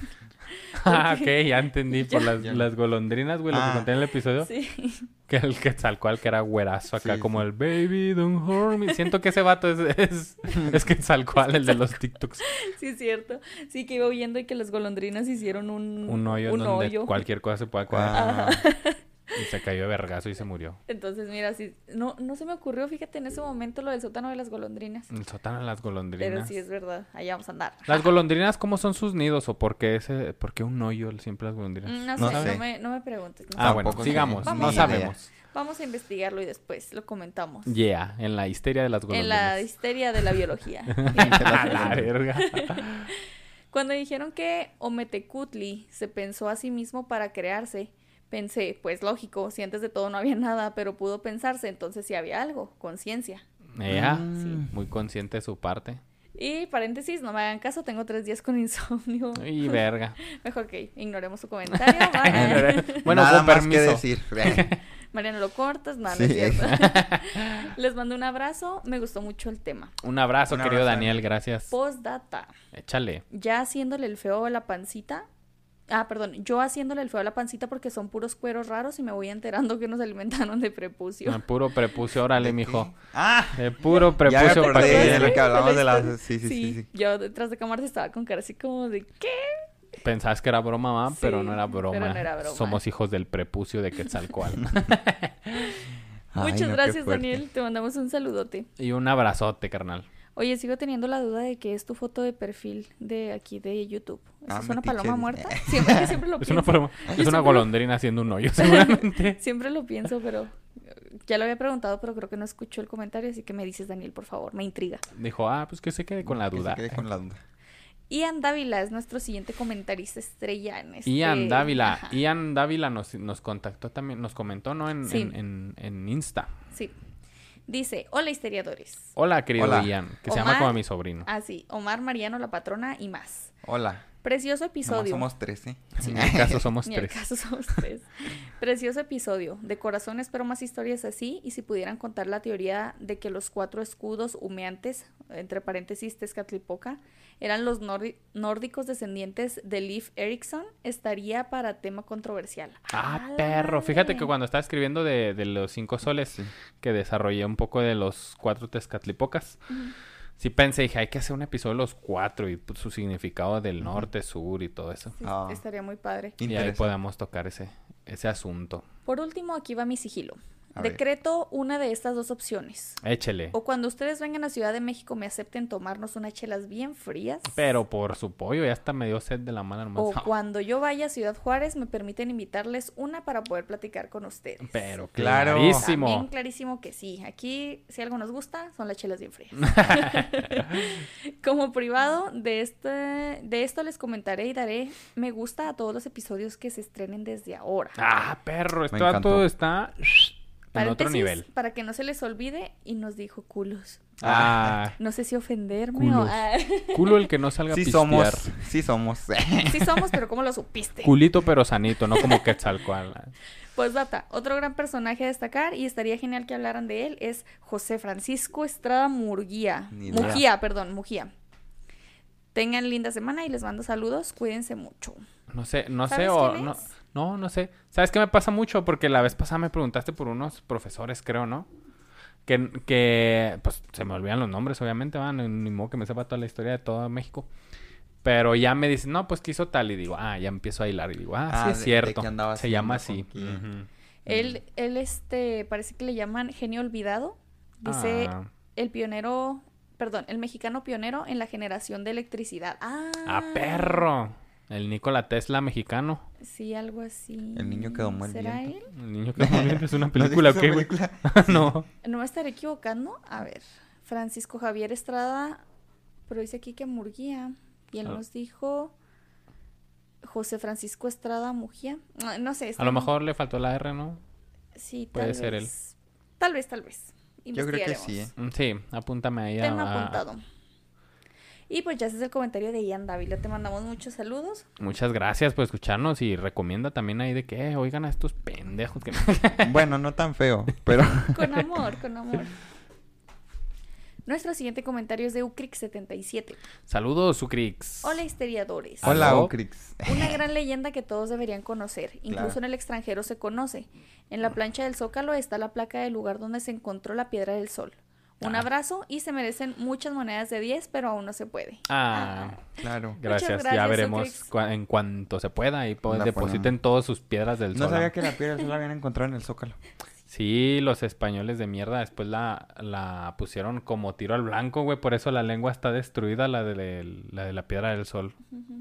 Ah, 0.85 1.15
ok, 1.19 1.25
ya 1.47 1.57
entendí. 1.59 2.03
Por 2.11 2.21
las, 2.21 2.43
Ya. 2.43 2.53
las 2.53 2.75
golondrinas, 2.75 3.39
güey, 3.41 3.55
lo 3.55 3.61
Ah. 3.61 3.69
que 3.71 3.77
conté 3.77 3.91
en 3.91 3.97
el 3.97 4.03
episodio. 4.03 4.45
Sí. 4.45 4.69
Que 5.25 5.37
el 5.37 5.55
Quetzalcoatl, 5.57 6.19
que 6.21 6.27
era 6.27 6.41
güerazo 6.41 6.95
acá, 6.97 7.15
Sí, 7.15 7.19
como 7.19 7.39
sí. 7.39 7.45
el 7.47 7.51
baby, 7.53 8.13
don't 8.13 8.47
hurt 8.47 8.77
me. 8.77 8.93
Siento 8.93 9.19
que 9.21 9.29
ese 9.29 9.41
vato 9.41 9.69
es, 9.71 9.97
es, 9.97 10.37
es 10.73 10.85
Quetzalcoatl, 10.85 11.55
el 11.55 11.65
de 11.65 11.73
los 11.73 11.97
TikToks. 11.97 12.39
Sí, 12.77 12.87
es 12.87 12.97
cierto. 12.99 13.39
Sí, 13.69 13.85
que 13.87 13.95
iba 13.95 14.07
huyendo 14.07 14.37
y 14.37 14.43
que 14.43 14.53
las 14.53 14.69
golondrinas 14.69 15.27
hicieron 15.27 15.69
un, 15.71 16.07
Un 16.09 16.27
hoyo 16.27 16.53
un 16.53 16.59
en 16.59 16.65
donde 16.65 16.85
hoyo. 16.87 17.05
cualquier 17.07 17.41
cosa 17.41 17.57
se 17.57 17.65
pueda 17.67 17.87
caer. 17.87 18.03
Ah, 18.05 18.49
Y 19.41 19.45
se 19.45 19.61
cayó 19.61 19.83
de 19.83 19.87
vergazo 19.87 20.29
y 20.29 20.35
se 20.35 20.43
murió. 20.43 20.77
Entonces, 20.87 21.29
mira, 21.29 21.53
sí, 21.53 21.73
no, 21.95 22.15
no 22.19 22.35
se 22.35 22.45
me 22.45 22.53
ocurrió, 22.53 22.87
fíjate, 22.87 23.17
en 23.19 23.27
ese 23.27 23.39
momento 23.41 23.81
lo 23.81 23.91
del 23.91 24.01
sótano 24.01 24.29
de 24.29 24.35
las 24.35 24.49
golondrinas. 24.49 25.09
El 25.11 25.25
sótano 25.25 25.59
de 25.59 25.65
las 25.65 25.81
golondrinas. 25.81 26.27
Pero 26.29 26.45
sí 26.45 26.57
es 26.57 26.67
verdad, 26.67 27.07
allá 27.13 27.33
vamos 27.35 27.47
a 27.47 27.51
andar. 27.53 27.73
¿Las 27.87 28.03
golondrinas 28.03 28.57
cómo 28.57 28.77
son 28.77 28.93
sus 28.93 29.13
nidos 29.15 29.47
o 29.49 29.57
por 29.57 29.77
qué, 29.77 29.95
ese, 29.95 30.33
por 30.33 30.53
qué 30.53 30.63
un 30.63 30.81
hoyo 30.81 31.09
siempre 31.19 31.47
las 31.47 31.55
golondrinas? 31.55 31.91
Mm, 31.91 32.05
No, 32.05 32.17
No 32.17 32.29
sé, 32.31 32.43
sé. 32.43 32.51
No, 32.53 32.59
me, 32.59 32.79
no 32.79 32.89
me 32.91 33.01
preguntes. 33.01 33.47
no 33.49 33.55
Ah, 33.57 33.67
sé. 33.69 33.73
bueno, 33.73 33.89
Tampoco 33.91 34.03
sigamos. 34.03 34.45
No 34.45 34.71
sabemos. 34.71 35.31
Vamos 35.53 35.79
a 35.79 35.83
investigarlo 35.83 36.41
y 36.41 36.45
después 36.45 36.93
lo 36.93 37.05
comentamos. 37.05 37.63
Yeah, 37.65 38.15
en 38.17 38.35
la 38.35 38.47
histeria 38.47 38.81
de 38.83 38.89
las 38.89 39.03
En 39.03 39.07
golondrinas. 39.09 39.53
la 39.55 39.61
histeria 39.61 40.11
de 40.11 40.21
la 40.23 40.31
biología. 40.33 40.83
A 41.45 41.65
la 41.67 41.95
verga. 41.95 42.35
Cuando 43.69 43.93
dijeron 43.93 44.31
que 44.31 44.71
Ometecutli 44.79 45.87
se 45.89 46.07
pensó 46.07 46.47
a 46.49 46.55
sí 46.55 46.69
mismo 46.71 47.07
para 47.07 47.33
crearse, 47.33 47.89
pensé, 48.33 48.79
pues 48.81 49.03
lógico, 49.03 49.51
si 49.51 49.61
antes 49.61 49.79
de 49.81 49.89
todo 49.89 50.09
no 50.09 50.17
había 50.17 50.33
nada, 50.49 50.73
pero 50.73 50.97
pudo 50.97 51.21
pensarse, 51.21 51.67
entonces 51.67 52.03
sí 52.07 52.15
había 52.15 52.41
algo, 52.41 52.73
conciencia. 52.79 53.43
Ella, 53.79 54.15
Mm. 54.15 54.69
muy 54.73 54.87
consciente 54.87 55.37
de 55.37 55.41
su 55.41 55.55
parte. 55.57 55.99
Y 56.35 56.65
paréntesis, 56.65 57.21
no 57.21 57.31
me 57.31 57.41
hagan 57.41 57.59
caso, 57.59 57.83
tengo 57.83 58.05
tres 58.05 58.25
días 58.25 58.41
con 58.41 58.57
insomnio. 58.65 59.33
Y 59.45 59.67
verga. 59.67 60.15
Mejor 60.43 60.65
que 60.65 60.91
ignoremos 60.95 61.39
su 61.41 61.47
comentario. 61.47 61.93
Bye. 62.11 63.01
bueno, 63.05 63.21
Nada 63.21 63.37
con 63.37 63.45
más 63.45 63.55
permiso. 63.59 63.81
que 63.81 63.87
decir. 63.91 64.19
Mariano 65.11 65.39
lo 65.39 65.49
cortas, 65.49 65.97
no, 65.97 66.09
no 66.09 66.25
es 66.25 66.33
cierto. 66.33 66.65
Les 67.77 67.93
mando 67.93 68.15
un 68.15 68.23
abrazo, 68.23 68.81
me 68.85 68.97
gustó 68.99 69.21
mucho 69.21 69.51
el 69.51 69.59
tema. 69.59 69.91
Un 70.01 70.17
abrazo, 70.17 70.55
Un 70.55 70.61
querido 70.61 70.81
abrazo, 70.81 70.95
Daniel, 70.95 71.17
Daniel. 71.17 71.23
gracias. 71.23 71.69
Postdata. 71.69 72.47
Échale. 72.71 73.21
ya 73.29 73.59
haciéndole 73.61 74.07
el 74.07 74.17
feo 74.17 74.45
a 74.45 74.49
la 74.49 74.65
pancita. 74.65 75.25
Ah, 75.95 76.07
perdón, 76.07 76.43
yo 76.43 76.59
haciéndole 76.59 77.03
el 77.03 77.09
feo 77.11 77.19
a 77.19 77.23
la 77.23 77.35
pancita 77.35 77.67
porque 77.67 77.91
son 77.91 78.09
puros 78.09 78.35
cueros 78.35 78.67
raros 78.67 78.97
y 78.97 79.03
me 79.03 79.11
voy 79.11 79.29
enterando 79.29 79.77
que 79.77 79.87
nos 79.87 79.99
alimentaron 80.01 80.59
de 80.59 80.71
prepucio. 80.71 81.31
Ah, 81.31 81.39
Puro 81.45 81.69
prepucio, 81.69 82.23
órale, 82.23 82.47
¿De 82.47 82.53
mijo. 82.53 82.93
Ah, 83.13 83.45
De 83.57 83.69
puro 83.69 84.09
ya 84.11 84.13
me 84.13 84.17
prepucio 84.49 84.63
para 84.73 84.85
de 84.85 84.91
que 84.91 85.19
lo 85.19 85.33
que 85.33 85.39
hablamos 85.39 85.75
de 85.75 85.83
la 85.83 85.99
las... 86.01 86.19
Sí, 86.19 86.39
sí, 86.39 86.47
sí, 86.49 86.73
sí. 86.73 86.87
Yo 86.93 87.17
detrás 87.19 87.49
de 87.51 87.57
cámaras 87.57 87.85
estaba 87.85 88.11
con 88.11 88.25
cara 88.25 88.39
así 88.39 88.55
como 88.55 88.89
de 88.89 89.05
¿qué? 89.19 89.29
pensabas 90.03 90.41
que 90.41 90.49
era 90.49 90.59
broma. 90.59 91.09
Sí, 91.11 91.17
pero 91.21 91.43
no 91.43 91.53
era 91.53 91.67
pero 91.67 91.91
broma. 91.91 92.09
no 92.09 92.19
era 92.19 92.35
broma. 92.37 92.55
Somos 92.57 92.87
hijos 92.87 93.11
del 93.11 93.27
prepucio 93.27 93.81
de 93.83 93.91
Quetzalcoatl. 93.91 94.65
Ay, 96.35 96.51
Muchas 96.51 96.61
no, 96.61 96.67
qué 96.67 96.73
gracias. 96.73 97.05
Daniel. 97.05 97.49
Te 97.53 97.61
mandamos 97.61 97.95
un 97.95 98.09
saludote. 98.09 98.65
y 98.79 98.91
un 98.91 99.07
abrazote, 99.07 99.69
carnal. 99.69 100.03
Oye, 100.35 100.57
sigo 100.57 100.77
teniendo 100.77 101.07
la 101.07 101.19
duda 101.21 101.41
de 101.41 101.57
que 101.57 101.73
es 101.75 101.85
tu 101.85 101.93
foto 101.93 102.21
de 102.23 102.33
perfil 102.33 102.87
de 102.99 103.33
aquí 103.33 103.59
de 103.59 103.85
YouTube. 103.87 104.19
¿Eso 104.47 104.55
Ah, 104.55 104.59
es 104.63 104.69
una 104.69 104.81
paloma 104.81 105.15
muerta? 105.15 105.47
Siempre, 105.67 105.95
que 105.99 106.07
siempre 106.07 106.29
lo 106.29 106.37
Es 106.41 106.47
pienso. 106.47 106.53
una, 106.53 106.63
paloma- 106.63 106.89
es 107.17 107.27
una 107.27 107.37
lo- 107.37 107.43
golondrina 107.43 107.95
haciendo 107.95 108.23
un 108.23 108.31
hoyo, 108.31 108.49
seguramente. 108.53 109.37
Siempre 109.39 109.69
lo 109.69 109.85
pienso, 109.85 110.19
pero 110.21 110.43
eh, 110.85 110.95
ya 111.27 111.37
lo 111.37 111.43
había 111.43 111.55
preguntado, 111.57 112.01
pero 112.01 112.15
creo 112.15 112.29
que 112.29 112.37
no 112.37 112.45
escuchó 112.45 112.81
el 112.81 112.87
comentario, 112.87 113.29
así 113.29 113.43
que 113.43 113.53
me 113.53 113.63
dices, 113.63 113.87
Daniel, 113.87 114.11
por 114.11 114.25
favor, 114.25 114.53
me 114.55 114.63
intriga. 114.63 114.97
Dijo, 115.17 115.47
ah, 115.49 115.67
pues 115.69 115.81
que 115.81 115.91
se 115.91 116.03
quede 116.03 116.25
con 116.25 116.39
la 116.39 116.49
Que 116.49 116.55
se 116.57 116.61
duda. 116.63 116.75
quede 116.75 116.89
con 116.89 117.09
la 117.09 117.17
duda. 117.19 117.35
Ian 118.09 118.41
Dávila 118.41 118.81
es 118.81 118.91
nuestro 118.91 119.19
siguiente 119.19 119.53
comentarista 119.53 120.19
estrella 120.19 120.79
en 120.79 120.95
este... 120.95 121.09
Ian 121.11 121.47
Dávila. 121.47 121.93
Ajá, 121.93 122.09
Ian 122.11 122.53
Dávila 122.53 122.89
nos, 122.89 123.15
nos 123.15 123.39
contactó 123.41 123.91
también, 123.91 124.21
nos 124.21 124.33
comentó, 124.33 124.73
¿no? 124.73 124.89
En, 124.89 125.05
Sí. 125.07 125.21
en, 125.21 125.35
en- 125.35 125.73
en 125.77 126.09
Insta. 126.09 126.47
Sí. 126.73 126.89
Dice, 127.67 128.07
hola 128.11 128.29
historiadores. 128.29 128.97
Hola, 129.13 129.45
querido 129.45 129.65
Hola. 129.65 129.83
Ian, 129.83 130.09
que 130.21 130.31
se 130.31 130.37
llama 130.37 130.59
como 130.59 130.73
mi 130.73 130.83
sobrino. 130.83 131.23
Ah, 131.27 131.41
sí, 131.41 131.65
Omar, 131.69 132.01
Mariano, 132.01 132.37
la 132.39 132.51
patrona 132.51 132.97
y 132.99 133.07
más. 133.07 133.51
Hola. 133.65 134.05
Precioso 134.21 134.63
Nomás 134.63 134.71
episodio. 134.71 135.11
somos 135.11 135.37
tres, 135.37 135.67
¿eh? 135.67 135.75
En 136.05 136.13
mi 136.13 136.31
caso 136.31 136.59
somos 136.59 136.87
Ni 136.87 136.95
al 136.95 137.01
tres. 137.01 137.13
caso 137.13 137.35
somos 137.35 137.65
tres. 137.67 138.01
Precioso 138.61 139.01
episodio. 139.01 139.57
De 139.61 139.77
corazón 139.77 140.19
espero 140.21 140.45
más 140.45 140.61
historias 140.61 141.03
así 141.03 141.41
y 141.43 141.51
si 141.51 141.61
pudieran 141.61 141.97
contar 141.97 142.27
la 142.27 142.41
teoría 142.41 142.95
de 142.99 143.19
que 143.19 143.29
los 143.29 143.49
cuatro 143.49 143.81
escudos 143.81 144.37
humeantes, 144.39 145.05
entre 145.29 145.59
paréntesis 145.59 146.17
Tezcatlipoca, 146.17 146.99
eran 147.39 147.65
los 147.65 147.79
nórdicos 148.33 148.85
descendientes 148.87 149.61
de 149.63 149.81
Leif 149.81 150.11
Erikson, 150.15 150.63
estaría 150.83 151.49
para 151.49 151.81
tema 151.81 152.03
controversial. 152.03 152.71
Ah, 152.93 153.31
perro. 153.37 153.81
Fíjate 153.81 154.15
que 154.15 154.25
cuando 154.25 154.45
estaba 154.45 154.59
escribiendo 154.61 155.03
de, 155.03 155.33
de 155.33 155.45
los 155.45 155.71
cinco 155.71 155.99
soles, 155.99 156.37
que 156.81 156.93
desarrollé 156.93 157.45
un 157.45 157.55
poco 157.55 157.81
de 157.81 157.95
los 157.95 158.35
cuatro 158.39 158.69
tezcatlipocas, 158.69 159.57
sí 160.37 160.49
pensé, 160.49 160.83
dije, 160.83 160.99
hay 160.99 161.07
que 161.07 161.17
hacer 161.19 161.33
un 161.33 161.41
episodio 161.41 161.73
de 161.73 161.77
los 161.79 161.95
cuatro 161.95 162.49
y 162.49 162.57
pues, 162.57 162.79
su 162.79 162.91
significado 162.91 163.61
del 163.61 163.83
norte, 163.83 164.21
sur 164.21 164.63
y 164.63 164.69
todo 164.69 164.91
eso. 164.91 165.11
Sí, 165.19 165.25
Ah. 165.27 165.47
Estaría 165.51 165.81
muy 165.81 165.95
padre. 165.95 166.33
Y 166.39 166.55
ahí 166.55 166.71
podemos 166.71 167.17
tocar 167.17 167.47
ese, 167.47 167.69
ese 168.05 168.27
asunto. 168.27 168.83
Por 169.05 169.19
último, 169.19 169.55
aquí 169.55 169.73
va 169.73 169.85
mi 169.85 169.97
sigilo. 169.97 170.35
A 170.75 170.81
ver. 170.81 170.93
Decreto 170.93 171.47
una 171.51 171.77
de 171.79 171.91
estas 171.91 172.15
dos 172.15 172.31
opciones. 172.31 172.95
Échele. 173.03 173.49
O 173.53 173.63
cuando 173.63 173.87
ustedes 173.87 174.19
vengan 174.19 174.43
a 174.43 174.49
Ciudad 174.49 174.73
de 174.73 174.81
México 174.81 175.15
me 175.15 175.25
acepten 175.25 175.67
tomarnos 175.67 176.15
unas 176.15 176.33
chelas 176.33 176.67
bien 176.67 176.95
frías. 176.95 177.41
Pero 177.55 177.89
por 177.89 178.15
su 178.15 178.31
pollo, 178.31 178.65
ya 178.65 178.73
hasta 178.73 178.93
me 178.93 179.05
dio 179.05 179.19
sed 179.19 179.39
de 179.41 179.51
la 179.51 179.63
mano 179.63 179.85
nomás. 179.85 180.03
O 180.03 180.13
cuando 180.25 180.59
yo 180.61 180.79
vaya 180.79 181.05
a 181.07 181.09
Ciudad 181.09 181.37
Juárez 181.37 181.75
me 181.75 181.85
permiten 181.85 182.29
invitarles 182.31 182.91
una 182.95 183.23
para 183.23 183.43
poder 183.43 183.65
platicar 183.65 184.09
con 184.09 184.25
ustedes. 184.25 184.61
Pero 184.71 185.07
Claro. 185.09 185.57
clarísimo. 185.57 186.07
También 186.07 186.27
clarísimo 186.27 186.81
que 186.81 186.93
sí. 186.93 187.23
Aquí, 187.25 187.83
si 187.89 188.01
algo 188.01 188.17
nos 188.17 188.31
gusta, 188.31 188.71
son 188.75 188.87
las 188.87 188.97
chelas 188.97 189.19
bien 189.19 189.31
frías. 189.31 189.51
Como 191.43 191.71
privado, 191.71 192.31
de, 192.33 192.61
este, 192.61 192.89
de 192.89 193.63
esto 193.63 193.83
les 193.83 193.97
comentaré 193.97 194.47
y 194.47 194.53
daré 194.53 194.89
me 195.15 195.31
gusta 195.31 195.69
a 195.69 195.75
todos 195.75 195.93
los 195.93 196.05
episodios 196.05 196.57
que 196.57 196.69
se 196.69 196.81
estrenen 196.81 197.23
desde 197.23 197.55
ahora. 197.55 197.91
Ah, 197.97 198.39
perro, 198.43 198.85
esto 198.85 199.21
todo 199.21 199.45
está 199.45 199.93
en 200.73 200.89
otro 200.89 201.05
Paréntesis, 201.05 201.13
nivel. 201.13 201.45
Para 201.53 201.73
que 201.73 201.83
no 201.83 201.93
se 201.93 202.03
les 202.03 202.21
olvide, 202.23 202.71
y 202.83 202.95
nos 202.95 203.15
dijo 203.15 203.43
culos. 203.43 203.99
Ah, 204.21 204.93
No 204.99 205.11
sé 205.11 205.23
si 205.23 205.35
ofenderme 205.35 205.99
Culos. 205.99 206.25
o... 206.25 206.29
ah, 206.29 206.51
culo 206.95 207.17
el 207.17 207.27
que 207.27 207.37
no 207.37 207.51
salga 207.51 207.73
a 207.73 207.75
Sí 207.75 207.85
pistear. 207.85 208.01
somos, 208.03 208.51
sí 208.67 208.81
somos. 208.81 209.19
sí 209.71 209.79
somos, 209.81 210.11
pero 210.11 210.27
¿cómo 210.27 210.43
lo 210.43 210.51
supiste? 210.53 211.03
Culito 211.03 211.41
pero 211.41 211.63
sanito, 211.65 212.07
no 212.07 212.15
como 212.17 212.41
Quetzalcoatl. 212.43 213.29
Pues 213.75 213.93
data, 213.93 214.25
otro 214.29 214.55
gran 214.55 214.75
personaje 214.75 215.23
a 215.23 215.27
destacar 215.27 215.73
y 215.73 215.85
estaría 215.85 216.17
genial 216.17 216.45
que 216.45 216.53
hablaran 216.53 216.87
de 216.87 217.07
él 217.07 217.17
es 217.21 217.43
José 217.59 217.97
Francisco 217.97 218.65
Estrada 218.65 219.07
Murguía. 219.07 219.89
Mujía, 219.91 220.59
perdón, 220.59 220.93
Mujía. 220.93 221.33
Tengan 222.53 222.87
linda 222.87 223.11
semana 223.11 223.45
y 223.45 223.49
les 223.49 223.63
mando 223.63 223.81
saludos. 223.81 224.31
Cuídense 224.33 224.75
mucho. 224.75 225.15
No 225.55 225.65
sé, 225.65 225.85
no 225.89 226.07
sé 226.07 226.15
¿Sabes 226.15 226.29
o 226.29 226.51
quién 226.51 226.65
no? 226.65 226.75
No, 227.13 227.37
no 227.37 227.49
sé. 227.49 227.69
¿Sabes 227.89 228.11
qué 228.11 228.19
me 228.19 228.27
pasa 228.27 228.51
mucho? 228.51 228.85
Porque 228.85 229.09
la 229.09 229.21
vez 229.21 229.35
pasada 229.35 229.59
me 229.59 229.69
preguntaste 229.69 230.13
por 230.13 230.27
unos 230.27 230.61
profesores, 230.61 231.21
creo, 231.21 231.45
¿no? 231.45 231.67
Que, 232.45 232.69
que 232.85 233.59
pues 233.63 233.83
se 233.93 234.03
me 234.03 234.13
olvidan 234.13 234.39
los 234.39 234.49
nombres, 234.49 234.81
obviamente, 234.81 235.17
van, 235.17 235.63
ni 235.63 235.69
modo 235.71 235.89
que 235.91 235.97
me 235.97 236.05
sepa 236.05 236.25
toda 236.25 236.39
la 236.39 236.45
historia 236.45 236.71
de 236.73 236.79
todo 236.79 237.07
México. 237.09 237.45
Pero 238.21 238.55
ya 238.55 238.73
me 238.75 238.87
dicen, 238.87 239.11
no, 239.11 239.27
pues 239.27 239.41
que 239.41 239.51
hizo 239.51 239.67
tal. 239.67 239.91
Y 239.91 239.95
digo, 239.95 240.15
ah, 240.17 240.37
ya 240.39 240.47
empiezo 240.49 240.83
a 240.83 240.87
hilar. 240.87 241.11
Y 241.11 241.15
digo, 241.19 241.35
ah, 241.35 241.49
Ah, 241.51 241.57
sí 241.59 241.65
de- 241.65 241.71
es 241.71 241.77
de 241.79 241.83
cierto. 242.13 242.55
Se 242.55 242.69
llama 242.69 242.95
así. 242.95 243.25
Él, 244.25 244.63
él, 244.77 244.97
este, 244.97 245.65
parece 245.65 245.95
que 245.95 246.05
le 246.05 246.15
llaman 246.15 246.51
genio 246.53 246.79
olvidado. 246.81 247.37
Dice 247.79 248.27
Ah. 248.29 248.45
el 248.77 248.89
pionero, 248.91 249.61
perdón, 249.97 250.23
el 250.29 250.37
mexicano 250.37 250.83
pionero 250.85 251.25
en 251.27 251.37
la 251.39 251.47
generación 251.47 252.05
de 252.05 252.11
electricidad. 252.11 252.77
Ah, 252.79 253.11
¡Ah, 253.27 253.43
perro! 253.53 254.29
El 254.69 254.89
Nikola 254.89 255.27
Tesla 255.27 255.61
mexicano. 255.61 256.21
Sí, 256.41 256.73
algo 256.73 257.01
así. 257.01 257.33
El 257.35 257.69
niño 257.69 257.93
que 257.93 258.01
domó 258.01 258.25
el 258.25 258.31
¿Será 258.31 258.59
viento. 258.61 258.77
él? 258.87 258.93
El 258.97 259.11
niño 259.13 259.33
que 259.33 259.45
murió 259.45 259.79
es 259.85 259.93
una 259.93 260.07
¿No 260.07 260.11
película, 260.11 260.53
¿qué, 260.53 260.71
güey? 260.71 260.87
esa 260.89 261.07
película? 261.09 261.45
no. 261.49 261.85
No 262.07 262.17
me 262.19 262.25
estaré 262.25 262.49
equivocando. 262.49 263.19
A 263.27 263.43
ver, 263.43 263.61
Francisco 264.03 264.59
Javier 264.59 264.91
Estrada, 264.91 265.65
pero 266.29 266.41
dice 266.41 266.57
aquí 266.57 266.73
que 266.73 266.85
Murguía. 266.85 267.51
Y 267.91 267.99
él 267.99 268.07
Ah. 268.07 268.11
nos 268.13 268.31
dijo 268.33 268.91
José 270.25 270.57
Francisco 270.59 271.07
Estrada 271.07 271.53
Mujía. 271.53 271.97
Ah, 272.23 272.37
No 272.39 272.53
sé. 272.53 272.73
A 272.77 272.85
lo 272.85 272.91
mejor 272.91 273.21
le 273.21 273.33
faltó 273.33 273.59
la 273.59 273.75
R, 273.75 273.93
¿no? 273.93 274.17
Sí, 274.75 275.07
puede 275.11 275.27
tal 275.27 275.35
ser 275.35 275.53
él. 275.53 275.63
vez. 275.63 275.95
Tal 276.39 276.53
vez, 276.53 276.67
tal 276.67 276.81
vez. 276.81 277.13
Yo 277.45 277.65
creo 277.67 277.85
que 277.85 277.95
sí, 277.95 278.19
¿eh? 278.19 278.21
Investigaremos. 278.21 278.37
Mm, 278.37 278.55
Sí, 278.55 278.95
apúntame 278.95 279.41
ahí 279.43 279.59
a- 279.59 279.71
apuntado. 279.99 280.35
Y 281.69 281.81
pues 281.81 281.97
ya 281.97 282.07
ese 282.07 282.17
es 282.17 282.21
el 282.23 282.29
comentario 282.29 282.71
de 282.71 282.85
Ian 282.85 283.07
Dávila. 283.07 283.37
Te 283.37 283.47
mandamos 283.47 283.81
muchos 283.83 284.13
saludos. 284.13 284.65
Muchas 284.79 285.11
gracias 285.13 285.53
por 285.53 285.63
escucharnos 285.63 286.21
y 286.21 286.35
recomienda 286.35 286.91
también 286.91 287.21
ahí 287.21 287.33
de 287.33 287.45
que, 287.45 287.69
eh, 287.71 287.75
oigan 287.75 288.05
a 288.05 288.09
estos 288.09 288.33
pendejos 288.33 289.03
que... 289.03 289.11
Bueno, 289.71 289.97
no 289.97 290.13
tan 290.13 290.35
feo, 290.35 290.65
pero 290.83 291.03
Con 291.35 291.53
amor, 291.57 291.97
con 291.99 292.17
amor. 292.17 292.41
Nuestro 294.25 294.53
siguiente 294.53 294.83
comentario 294.83 295.27
es 295.27 295.33
de 295.33 295.43
Ucrix77. 295.43 296.55
Saludos, 296.85 297.35
Sucrix. 297.37 298.05
Hola, 298.05 298.23
histeriadores. 298.23 299.03
hola, 299.03 299.31
¿Aló? 299.31 299.41
Ocrix. 299.43 299.95
Una 300.09 300.29
gran 300.31 300.53
leyenda 300.53 300.91
que 300.91 301.01
todos 301.01 301.29
deberían 301.29 301.61
conocer. 301.61 302.19
Incluso 302.23 302.45
Claro. 302.45 302.59
en 302.59 302.63
el 302.65 302.73
extranjero 302.73 303.23
se 303.23 303.37
conoce. 303.37 303.85
En 304.29 304.41
la 304.41 304.51
plancha 304.51 304.85
del 304.85 304.95
Zócalo 304.95 305.33
está 305.33 305.57
la 305.57 305.73
placa 305.73 305.99
del 305.99 306.13
lugar 306.13 306.39
donde 306.39 306.61
se 306.61 306.71
encontró 306.71 307.15
la 307.15 307.29
piedra 307.29 307.53
del 307.55 307.67
sol. 307.67 307.91
Un 308.45 308.55
Ah. 308.55 308.59
abrazo 308.59 309.05
y 309.07 309.19
se 309.21 309.31
merecen 309.31 309.73
muchas 309.77 310.13
monedas 310.13 310.49
de 310.49 310.59
10, 310.59 310.87
pero 310.89 311.09
aún 311.09 311.25
no 311.25 311.33
se 311.33 311.45
puede. 311.45 311.79
Ah, 311.89 312.51
Claro. 312.75 313.15
gracias. 313.21 313.49
gracias, 313.63 313.73
Ya 313.75 313.87
veremos 313.87 314.45
en 314.53 314.85
cuanto 314.85 315.39
se 315.39 315.49
pueda 315.49 315.87
y 315.87 315.95
pues, 315.95 316.19
La 316.19 316.25
depositen 316.25 316.79
todas 316.79 317.05
sus 317.05 317.19
piedras 317.21 317.59
del 317.59 317.73
No 317.73 317.79
sol. 317.85 317.89
sabía 317.91 318.11
que 318.11 318.21
la 318.21 318.31
piedra 318.31 318.55
solo 318.57 318.69
la 318.69 318.75
habían 318.75 318.91
encontrado 318.91 319.29
en 319.29 319.35
el 319.35 319.41
Zócalo. 319.43 319.75
Sí, 320.25 320.79
los 320.81 321.03
españoles 321.03 321.59
de 321.59 321.67
mierda 321.67 321.99
después 321.99 322.27
la, 322.27 322.67
la 322.79 323.35
pusieron 323.37 323.81
como 323.81 324.15
tiro 324.15 324.33
al 324.33 324.41
blanco, 324.41 324.81
güey. 324.81 324.99
Por 324.99 325.13
eso 325.13 325.29
la 325.29 325.43
lengua 325.43 325.71
está 325.71 325.91
destruida, 325.91 326.47
la 326.47 326.63
de, 326.63 327.03
la 327.31 327.45
de 327.45 327.53
la 327.53 327.67
piedra 327.67 327.91
del 327.95 328.05
sol. 328.07 328.33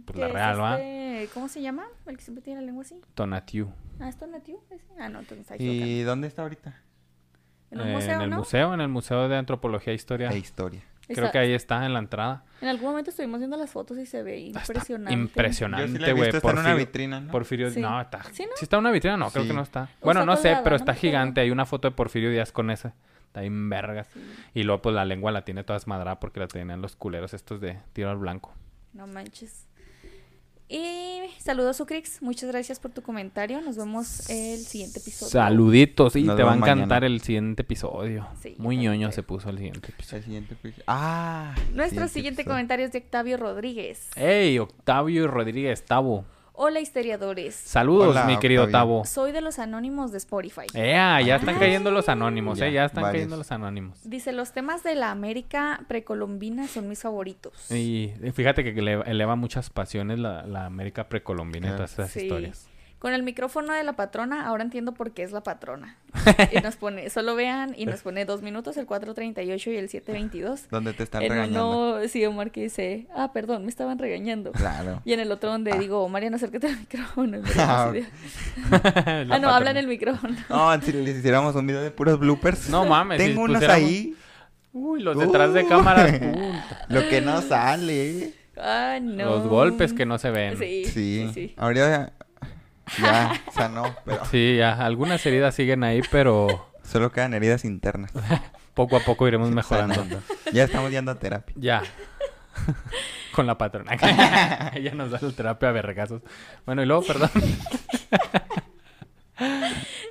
Pues 0.06 0.14
Que 0.14 0.20
la 0.20 0.26
es 0.28 0.32
real, 0.32 0.60
¿va? 0.62 0.80
este 0.80 1.34
¿Cómo 1.34 1.48
se 1.48 1.60
llama? 1.60 1.84
El 2.06 2.16
que 2.16 2.22
siempre 2.22 2.42
tiene 2.42 2.60
la 2.60 2.66
lengua 2.66 2.82
así. 2.84 2.98
Tonatiu. 3.14 3.70
Ah, 4.00 4.08
¿es 4.08 4.16
Tonatiu? 4.16 4.60
Ah, 4.98 5.10
no, 5.10 5.18
entonces. 5.20 5.60
¿Y 5.60 6.00
dónde 6.02 6.26
está 6.28 6.40
ahorita? 6.40 6.80
En 7.72 7.80
un 7.80 7.88
Eh, 7.88 7.92
museo, 7.94 8.14
en 8.16 8.20
el 8.22 8.30
¿no? 8.30 8.36
museo, 8.36 8.74
en 8.74 8.80
el 8.80 8.88
Museo 8.88 9.28
de 9.28 9.36
Antropología 9.36 9.92
e 9.92 9.96
Historia. 9.96 10.28
E 10.30 10.38
historia. 10.38 10.82
Creo 11.06 11.24
Está- 11.26 11.32
que 11.32 11.38
ahí 11.38 11.52
está 11.52 11.84
en 11.84 11.92
la 11.94 11.98
entrada. 11.98 12.44
En 12.60 12.68
algún 12.68 12.90
momento 12.90 13.10
estuvimos 13.10 13.38
viendo 13.40 13.56
las 13.56 13.70
fotos 13.70 13.98
y 13.98 14.06
se 14.06 14.22
ve 14.22 14.38
impresionante. 14.38 15.10
Sí 15.10 15.16
la 15.16 15.22
Impresionante, 15.22 16.10
he 16.10 16.12
güey. 16.12 16.22
visto, 16.30 16.36
está 16.36 16.50
en 16.50 16.58
una 16.58 16.62
Porfirio- 16.70 16.76
vitrina, 16.78 17.20
¿no? 17.20 17.32
Porfirio, 17.32 17.70
Sí. 17.70 17.80
no, 17.80 18.00
está. 18.00 18.22
¿Sí, 18.32 18.44
no? 18.44 18.50
está 18.60 18.76
en 18.76 18.80
una 18.80 18.90
vitrina? 18.92 19.16
No, 19.16 19.30
creo 19.30 19.42
Sí. 19.42 19.48
que 19.48 19.54
no 19.54 19.62
está. 19.62 19.88
Bueno, 20.00 20.24
no 20.24 20.36
sé, 20.36 20.56
pero 20.62 20.76
está 20.76 20.94
gigante. 20.94 21.40
Hay 21.40 21.50
una 21.50 21.66
foto 21.66 21.88
de 21.88 21.94
Porfirio 21.94 22.30
Díaz 22.30 22.52
con 22.52 22.70
esa. 22.70 22.94
Está 23.26 23.40
bien 23.40 23.68
vergas. 23.68 24.08
Y 24.54 24.62
luego, 24.62 24.80
pues 24.82 24.94
la 24.94 25.04
lengua 25.04 25.32
la 25.32 25.42
tiene 25.44 25.64
toda 25.64 25.78
esmadrada 25.78 26.20
porque 26.20 26.38
la 26.40 26.46
tenían 26.46 26.80
los 26.82 26.94
culeros 26.96 27.34
estos 27.34 27.60
de 27.60 27.78
tiro 27.94 28.10
al 28.10 28.18
blanco. 28.18 28.52
No 28.92 29.06
manches. 29.06 29.66
Y 30.74 31.20
saludos, 31.38 31.76
Sucrix. 31.76 32.22
Muchas 32.22 32.48
gracias 32.50 32.80
por 32.80 32.92
tu 32.92 33.02
comentario. 33.02 33.60
Nos 33.60 33.76
vemos 33.76 34.30
el 34.30 34.58
siguiente 34.60 35.00
episodio. 35.00 35.30
Saluditos, 35.30 36.16
y 36.16 36.22
Nos 36.22 36.34
te 36.34 36.42
va 36.44 36.52
a 36.54 36.56
encantar 36.56 37.02
mañana. 37.02 37.06
el 37.06 37.20
siguiente 37.20 37.60
episodio. 37.60 38.26
Sí, 38.42 38.54
Muy 38.56 38.78
ñoño 38.78 39.08
creo. 39.08 39.12
se 39.12 39.22
puso 39.22 39.50
el 39.50 39.58
siguiente 39.58 39.88
episodio. 39.90 40.16
El 40.18 40.24
siguiente 40.24 40.54
episodio. 40.54 40.84
Ah. 40.86 41.54
Nuestro 41.74 42.08
siguiente 42.08 42.46
comentario 42.46 42.86
es 42.86 42.92
de 42.92 43.00
Octavio 43.00 43.36
Rodríguez. 43.36 44.08
¡Ey! 44.16 44.58
Octavio 44.58 45.28
Rodríguez 45.28 45.84
Tavo. 45.84 46.24
Hola, 46.54 46.80
historiadores. 46.80 47.54
Saludos, 47.54 48.08
Hola, 48.08 48.24
mi 48.26 48.38
querido 48.38 48.64
Octavio. 48.64 48.78
Tavo. 48.96 49.04
Soy 49.06 49.32
de 49.32 49.40
los 49.40 49.58
anónimos 49.58 50.12
de 50.12 50.18
Spotify. 50.18 50.66
¡Ea! 50.74 51.20
Ya 51.22 51.36
están 51.36 51.54
Ay. 51.54 51.60
cayendo 51.60 51.90
los 51.90 52.08
anónimos, 52.10 52.58
Ya, 52.58 52.66
¿eh? 52.66 52.72
Ya 52.72 52.84
están 52.84 53.02
varios. 53.02 53.20
cayendo 53.20 53.36
los 53.38 53.50
anónimos. 53.50 53.98
Dice, 54.04 54.32
los 54.32 54.52
temas 54.52 54.82
de 54.82 54.94
la 54.94 55.10
América 55.10 55.80
precolombina 55.88 56.68
son 56.68 56.88
mis 56.88 57.00
favoritos. 57.00 57.70
Y 57.70 58.12
fíjate 58.34 58.62
que 58.74 58.82
le- 58.82 59.00
eleva 59.10 59.34
muchas 59.34 59.70
pasiones 59.70 60.18
la, 60.18 60.46
la 60.46 60.66
América 60.66 61.08
precolombina 61.08 61.68
y 61.68 61.70
Claro. 61.70 61.76
todas 61.78 61.92
esas 61.94 62.10
Sí. 62.10 62.20
historias. 62.20 62.68
Con 63.02 63.14
el 63.14 63.24
micrófono 63.24 63.72
de 63.72 63.82
la 63.82 63.94
patrona, 63.94 64.46
ahora 64.46 64.62
entiendo 64.62 64.92
por 64.94 65.10
qué 65.10 65.24
es 65.24 65.32
la 65.32 65.42
patrona. 65.42 65.96
y 66.52 66.60
nos 66.60 66.76
pone, 66.76 67.10
solo 67.10 67.34
vean, 67.34 67.74
y 67.76 67.84
nos 67.84 68.02
pone 68.02 68.24
dos 68.24 68.42
minutos, 68.42 68.76
el 68.76 68.86
438 68.86 69.70
y 69.72 69.76
el 69.76 69.88
722. 69.88 70.68
Donde 70.70 70.92
te 70.92 71.02
están 71.02 71.22
En 71.22 71.30
regañando. 71.32 71.96
uno, 71.98 72.08
sí, 72.08 72.24
Omar 72.24 72.52
que 72.52 72.62
dice, 72.62 73.08
ah, 73.12 73.32
perdón, 73.32 73.64
me 73.64 73.70
estaban 73.70 73.98
regañando. 73.98 74.52
Claro. 74.52 75.02
Y 75.04 75.14
en 75.14 75.18
el 75.18 75.32
otro 75.32 75.50
donde 75.50 75.76
digo, 75.80 76.08
Mariano, 76.08 76.36
acércate 76.36 76.68
al 76.68 76.78
micrófono. 76.78 77.38
Ah, 77.58 77.92
ah, 78.70 79.38
no, 79.40 79.48
habla 79.48 79.72
en 79.72 79.78
el 79.78 79.88
micrófono. 79.88 80.36
No, 80.48 80.80
si 80.80 80.92
les 80.92 81.16
hiciéramos 81.16 81.56
un 81.56 81.66
video 81.66 81.82
de 81.82 81.90
puros 81.90 82.20
bloopers. 82.20 82.68
No 82.70 82.84
mames, 82.86 83.20
si 83.20 83.28
Tengo 83.28 83.42
unos 83.42 83.56
pusiéramos- 83.62 83.74
ahí. 83.84 84.14
Uy, 84.72 85.02
los 85.02 85.18
detrás 85.18 85.52
de 85.54 85.66
cámaras. 85.66 86.12
puta. 86.20 86.86
Lo 86.88 87.08
que 87.08 87.20
no 87.20 87.42
sale. 87.42 88.32
Ah, 88.56 88.98
no. 89.02 89.24
Los 89.24 89.48
golpes 89.48 89.92
que 89.92 90.06
no 90.06 90.18
se 90.18 90.30
ven. 90.30 90.56
Sí, 90.56 90.84
Sí. 90.84 90.92
sí, 90.92 91.30
sí. 91.34 91.54
Ahorita 91.56 92.12
ya 93.00 93.32
sanó, 93.54 93.94
pero 94.04 94.24
Sí, 94.26 94.56
ya, 94.58 94.72
algunas 94.84 95.24
heridas 95.26 95.54
siguen 95.54 95.84
ahí, 95.84 96.02
pero 96.10 96.70
solo 96.82 97.12
quedan 97.12 97.34
heridas 97.34 97.64
internas. 97.64 98.12
poco 98.74 98.96
a 98.96 99.00
poco 99.00 99.28
iremos 99.28 99.50
mejorando. 99.50 99.94
Sanando. 99.94 100.22
Ya 100.52 100.64
estamos 100.64 100.90
yendo 100.90 101.10
a 101.12 101.18
terapia. 101.18 101.54
Ya. 101.58 101.82
Con 103.32 103.46
la 103.46 103.56
patrona. 103.56 103.92
Ella 104.74 104.92
nos 104.94 105.10
da 105.10 105.18
la 105.22 105.30
terapia 105.32 105.70
a 105.70 105.72
vergazos. 105.72 106.20
Bueno, 106.66 106.82
y 106.82 106.86
luego, 106.86 107.02
perdón. 107.02 107.30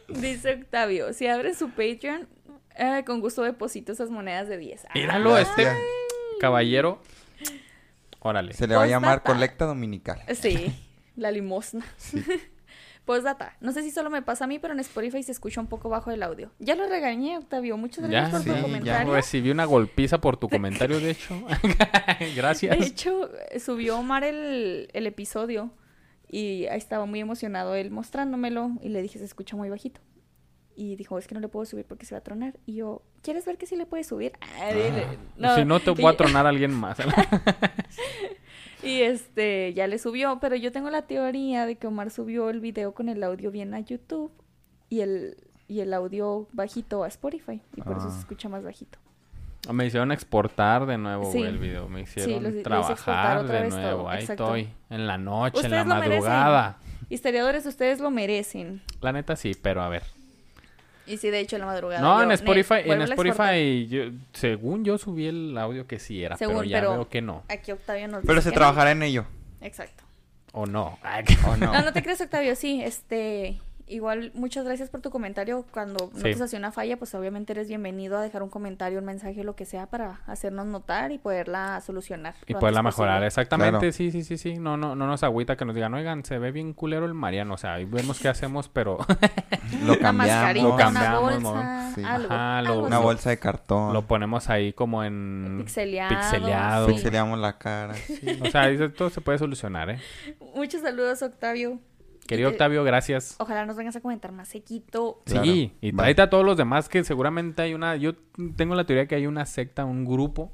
Dice 0.07 0.53
Octavio, 0.55 1.13
si 1.13 1.27
abres 1.27 1.57
su 1.57 1.69
Patreon, 1.69 2.27
eh, 2.75 3.03
con 3.05 3.21
gusto 3.21 3.43
deposito 3.43 3.91
esas 3.91 4.09
monedas 4.09 4.47
de 4.47 4.57
10. 4.57 4.85
Ah, 4.85 4.89
Míralo, 4.95 5.37
este 5.37 5.63
Ya. 5.63 5.75
caballero. 6.39 7.01
Órale. 8.19 8.53
Se 8.53 8.67
le 8.67 8.75
va 8.75 8.83
a 8.83 8.87
llamar 8.87 9.23
colecta 9.23 9.65
dominical. 9.65 10.21
Sí, 10.35 10.73
la 11.15 11.31
limosna. 11.31 11.85
Sí. 11.97 12.23
Postdata. 13.15 13.55
No 13.61 13.71
sé 13.71 13.83
si 13.83 13.91
solo 13.91 14.09
me 14.09 14.21
pasa 14.21 14.45
a 14.45 14.47
mí, 14.47 14.59
pero 14.59 14.73
en 14.73 14.79
Spotify 14.79 15.21
se 15.23 15.31
escucha 15.31 15.59
un 15.61 15.67
poco 15.67 15.89
bajo 15.89 16.11
el 16.11 16.23
audio. 16.23 16.51
Ya 16.59 16.75
lo 16.75 16.87
regañé, 16.87 17.37
Octavio. 17.37 17.77
Muchas 17.77 18.07
gracias 18.07 18.25
Ya, 18.27 18.31
por 18.31 18.41
sí, 18.41 18.49
tu 18.49 18.55
ya. 18.55 18.61
comentario. 18.61 19.13
Recibí 19.13 19.51
una 19.51 19.65
golpiza 19.65 20.19
por 20.21 20.37
tu 20.37 20.47
comentario, 20.49 20.99
de 20.99 21.11
hecho. 21.11 21.35
Gracias. 22.35 22.77
De 22.79 22.85
hecho, 22.85 23.29
subió 23.59 23.97
Omar 23.99 24.23
el, 24.23 24.89
el 24.93 25.07
episodio 25.07 25.71
y 26.29 26.65
ahí 26.67 26.77
estaba 26.77 27.05
muy 27.05 27.19
emocionado 27.19 27.75
él 27.75 27.91
mostrándomelo 27.91 28.71
y 28.81 28.89
le 28.89 29.01
dije, 29.01 29.19
se 29.19 29.25
escucha 29.25 29.55
muy 29.57 29.69
bajito. 29.69 29.99
Y 30.73 30.95
dijo, 30.95 31.17
es 31.19 31.27
que 31.27 31.35
no 31.35 31.41
le 31.41 31.49
puedo 31.49 31.65
subir 31.65 31.85
porque 31.85 32.05
se 32.05 32.15
va 32.15 32.19
a 32.19 32.23
tronar. 32.23 32.57
Y 32.65 32.75
yo, 32.75 33.03
¿quieres 33.21 33.45
ver 33.45 33.57
que 33.57 33.65
sí 33.65 33.75
le 33.75 33.85
puedes 33.85 34.07
subir? 34.07 34.31
Ah, 34.39 34.69
dile. 34.73 35.05
si 35.55 35.65
no, 35.65 35.79
te 35.81 35.91
voy 35.91 36.05
a 36.05 36.11
ya- 36.11 36.17
tronar 36.17 36.45
a 36.45 36.49
alguien 36.49 36.71
más. 36.73 36.97
Y 38.83 39.01
este, 39.01 39.73
ya 39.73 39.87
le 39.87 39.99
subió, 39.99 40.39
pero 40.39 40.55
yo 40.55 40.71
tengo 40.71 40.89
la 40.89 41.03
teoría 41.03 41.65
de 41.65 41.75
que 41.75 41.87
Omar 41.87 42.09
subió 42.09 42.49
el 42.49 42.59
video 42.59 42.93
con 42.93 43.09
el 43.09 43.23
audio 43.23 43.51
bien 43.51 43.73
a 43.73 43.79
YouTube 43.79 44.31
y 44.89 45.01
el, 45.01 45.37
y 45.67 45.81
el 45.81 45.93
audio 45.93 46.47
bajito 46.51 47.03
a 47.03 47.07
Spotify. 47.07 47.61
Y 47.75 47.81
por 47.81 47.97
eso 47.97 48.07
Ah. 48.07 48.11
se 48.11 48.19
escucha 48.19 48.49
más 48.49 48.63
bajito. 48.63 48.97
Me 49.71 49.85
hicieron 49.85 50.11
exportar 50.11 50.87
de 50.87 50.97
nuevo 50.97 51.31
Sí. 51.31 51.43
el 51.43 51.59
video. 51.59 51.87
Me 51.87 52.01
hicieron 52.01 52.63
trabajar 52.63 53.45
de 53.47 53.69
nuevo. 53.69 53.97
todo, 53.99 54.09
Ahí 54.09 54.21
exacto. 54.21 54.45
estoy. 54.55 54.69
En 54.89 55.05
la 55.05 55.19
noche, 55.19 55.59
en 55.59 55.65
Ustedes 55.67 55.85
la 55.87 55.93
lo 55.95 56.01
merecen. 56.01 56.23
madrugada. 56.23 56.77
Historiadores, 57.09 57.65
ustedes 57.67 57.99
lo 57.99 58.09
merecen. 58.09 58.81
La 59.01 59.11
neta 59.11 59.35
sí, 59.35 59.51
pero 59.61 59.83
a 59.83 59.89
ver. 59.89 60.01
Y 61.11 61.17
sí, 61.17 61.29
de 61.29 61.39
hecho, 61.39 61.55
en 61.57 61.61
la 61.61 61.65
madrugada. 61.67 62.01
No, 62.01 62.17
yo, 62.17 62.21
en 62.23 62.27
"Ne, 62.29 62.33
Spotify, 62.35 62.73
en 62.75 62.85
vuélvelo 62.87 63.01
a 63.01 63.05
exportar". 63.05 63.53
Spotify, 63.55 63.87
yo, 63.87 64.03
según 64.33 64.83
yo 64.85 64.97
subí 64.97 65.25
el 65.27 65.57
audio 65.57 65.85
que 65.87 65.99
sí 65.99 66.23
era, 66.23 66.37
pero 66.37 66.51
Según, 66.51 66.65
ya 66.65 66.77
pero- 66.79 66.91
veo 66.91 67.09
que 67.09 67.21
no. 67.21 67.43
Aquí 67.49 67.71
Octavio 67.71 68.07
nos 68.07 68.21
Pero 68.21 68.33
dice 68.35 68.43
se 68.43 68.49
que 68.49 68.55
no. 68.55 68.59
trabajará 68.59 68.91
en 68.91 69.03
ello. 69.03 69.25
Exacto. 69.61 70.03
O 70.53 70.65
no. 70.65 70.97
Ay, 71.01 71.23
¿O 71.47 71.55
no? 71.57 71.71
No, 71.73 71.81
no 71.81 71.93
te 71.93 72.01
crees, 72.03 72.19
Octavio, 72.21 72.55
sí, 72.55 72.81
este... 72.83 73.59
Igual, 73.91 74.31
muchas 74.35 74.63
gracias 74.65 74.89
por 74.89 75.01
tu 75.01 75.09
comentario. 75.09 75.65
Cuando 75.71 76.09
Sí. 76.13 76.17
notes 76.19 76.39
así 76.41 76.55
una 76.55 76.71
falla, 76.71 76.97
pues 76.97 77.13
obviamente 77.13 77.51
eres 77.53 77.67
bienvenido 77.67 78.17
a 78.17 78.21
dejar 78.21 78.41
un 78.41 78.49
comentario, 78.49 78.99
un 78.99 79.05
mensaje, 79.05 79.43
lo 79.43 79.55
que 79.55 79.65
sea, 79.65 79.87
para 79.87 80.21
hacernos 80.27 80.65
notar 80.65 81.11
y 81.11 81.17
poderla 81.17 81.81
solucionar. 81.81 82.33
Y 82.47 82.53
poderla 82.53 82.81
mejorar, 82.83 83.15
posible. 83.15 83.27
exactamente, 83.27 83.77
Claro. 83.79 83.91
sí, 83.91 84.11
sí, 84.11 84.23
sí, 84.23 84.37
sí. 84.37 84.53
No, 84.59 84.77
no, 84.77 84.95
no 84.95 85.07
nos 85.07 85.23
agüita 85.23 85.57
que 85.57 85.65
nos 85.65 85.75
digan, 85.75 85.93
oigan, 85.93 86.23
se 86.23 86.39
ve 86.39 86.51
bien 86.51 86.73
culero 86.73 87.05
el 87.05 87.13
Mariano. 87.13 87.55
O 87.55 87.57
sea, 87.57 87.73
ahí 87.73 87.85
vemos 87.85 88.19
qué 88.19 88.29
hacemos, 88.29 88.69
pero 88.69 88.97
Lo 89.85 89.99
cambiamos. 89.99 90.63
Lo 90.63 90.75
cambiamos, 90.77 91.35
una 91.37 91.49
bolsa, 91.49 91.91
Sí. 91.95 92.03
algo, 92.03 92.33
Ajá, 92.33 92.61
lo- 92.61 92.69
algo 92.71 92.87
Una 92.87 92.99
bolsa 92.99 93.29
de 93.29 93.39
cartón. 93.39 93.93
lo 93.93 94.03
ponemos 94.07 94.49
ahí 94.49 94.71
como 94.73 95.03
en 95.03 95.57
Pixeleado, 95.65 96.15
pixeleado. 96.15 96.87
sí. 96.87 96.93
Pixeleamos 96.93 97.39
la 97.39 97.57
cara. 97.57 97.93
O 98.41 98.45
sea, 98.49 98.89
todo 98.93 99.09
se 99.09 99.19
puede 99.21 99.37
solucionar, 99.37 99.89
¿eh? 99.89 99.99
Muchos 100.55 100.81
saludos, 100.81 101.21
Octavio. 101.21 101.79
Querido 102.27 102.49
Y 102.49 102.51
te- 102.51 102.55
Octavio, 102.55 102.83
gracias. 102.83 103.35
Ojalá 103.39 103.65
nos 103.65 103.75
vengas 103.75 103.95
a 103.95 104.01
comentar 104.01 104.31
más 104.31 104.47
sequito. 104.47 105.21
Claro. 105.25 105.43
Sí, 105.43 105.73
y 105.81 105.91
Va. 105.91 106.03
tráete 106.03 106.21
a 106.21 106.29
todos 106.29 106.45
los 106.45 106.55
demás 106.57 106.87
que 106.89 107.03
seguramente 107.03 107.61
hay 107.61 107.73
una... 107.73 107.95
Yo 107.97 108.13
tengo 108.55 108.75
la 108.75 108.85
teoría 108.85 109.05
que 109.07 109.15
hay 109.15 109.27
una 109.27 109.45
secta, 109.45 109.83
un 109.85 110.05
grupo 110.05 110.51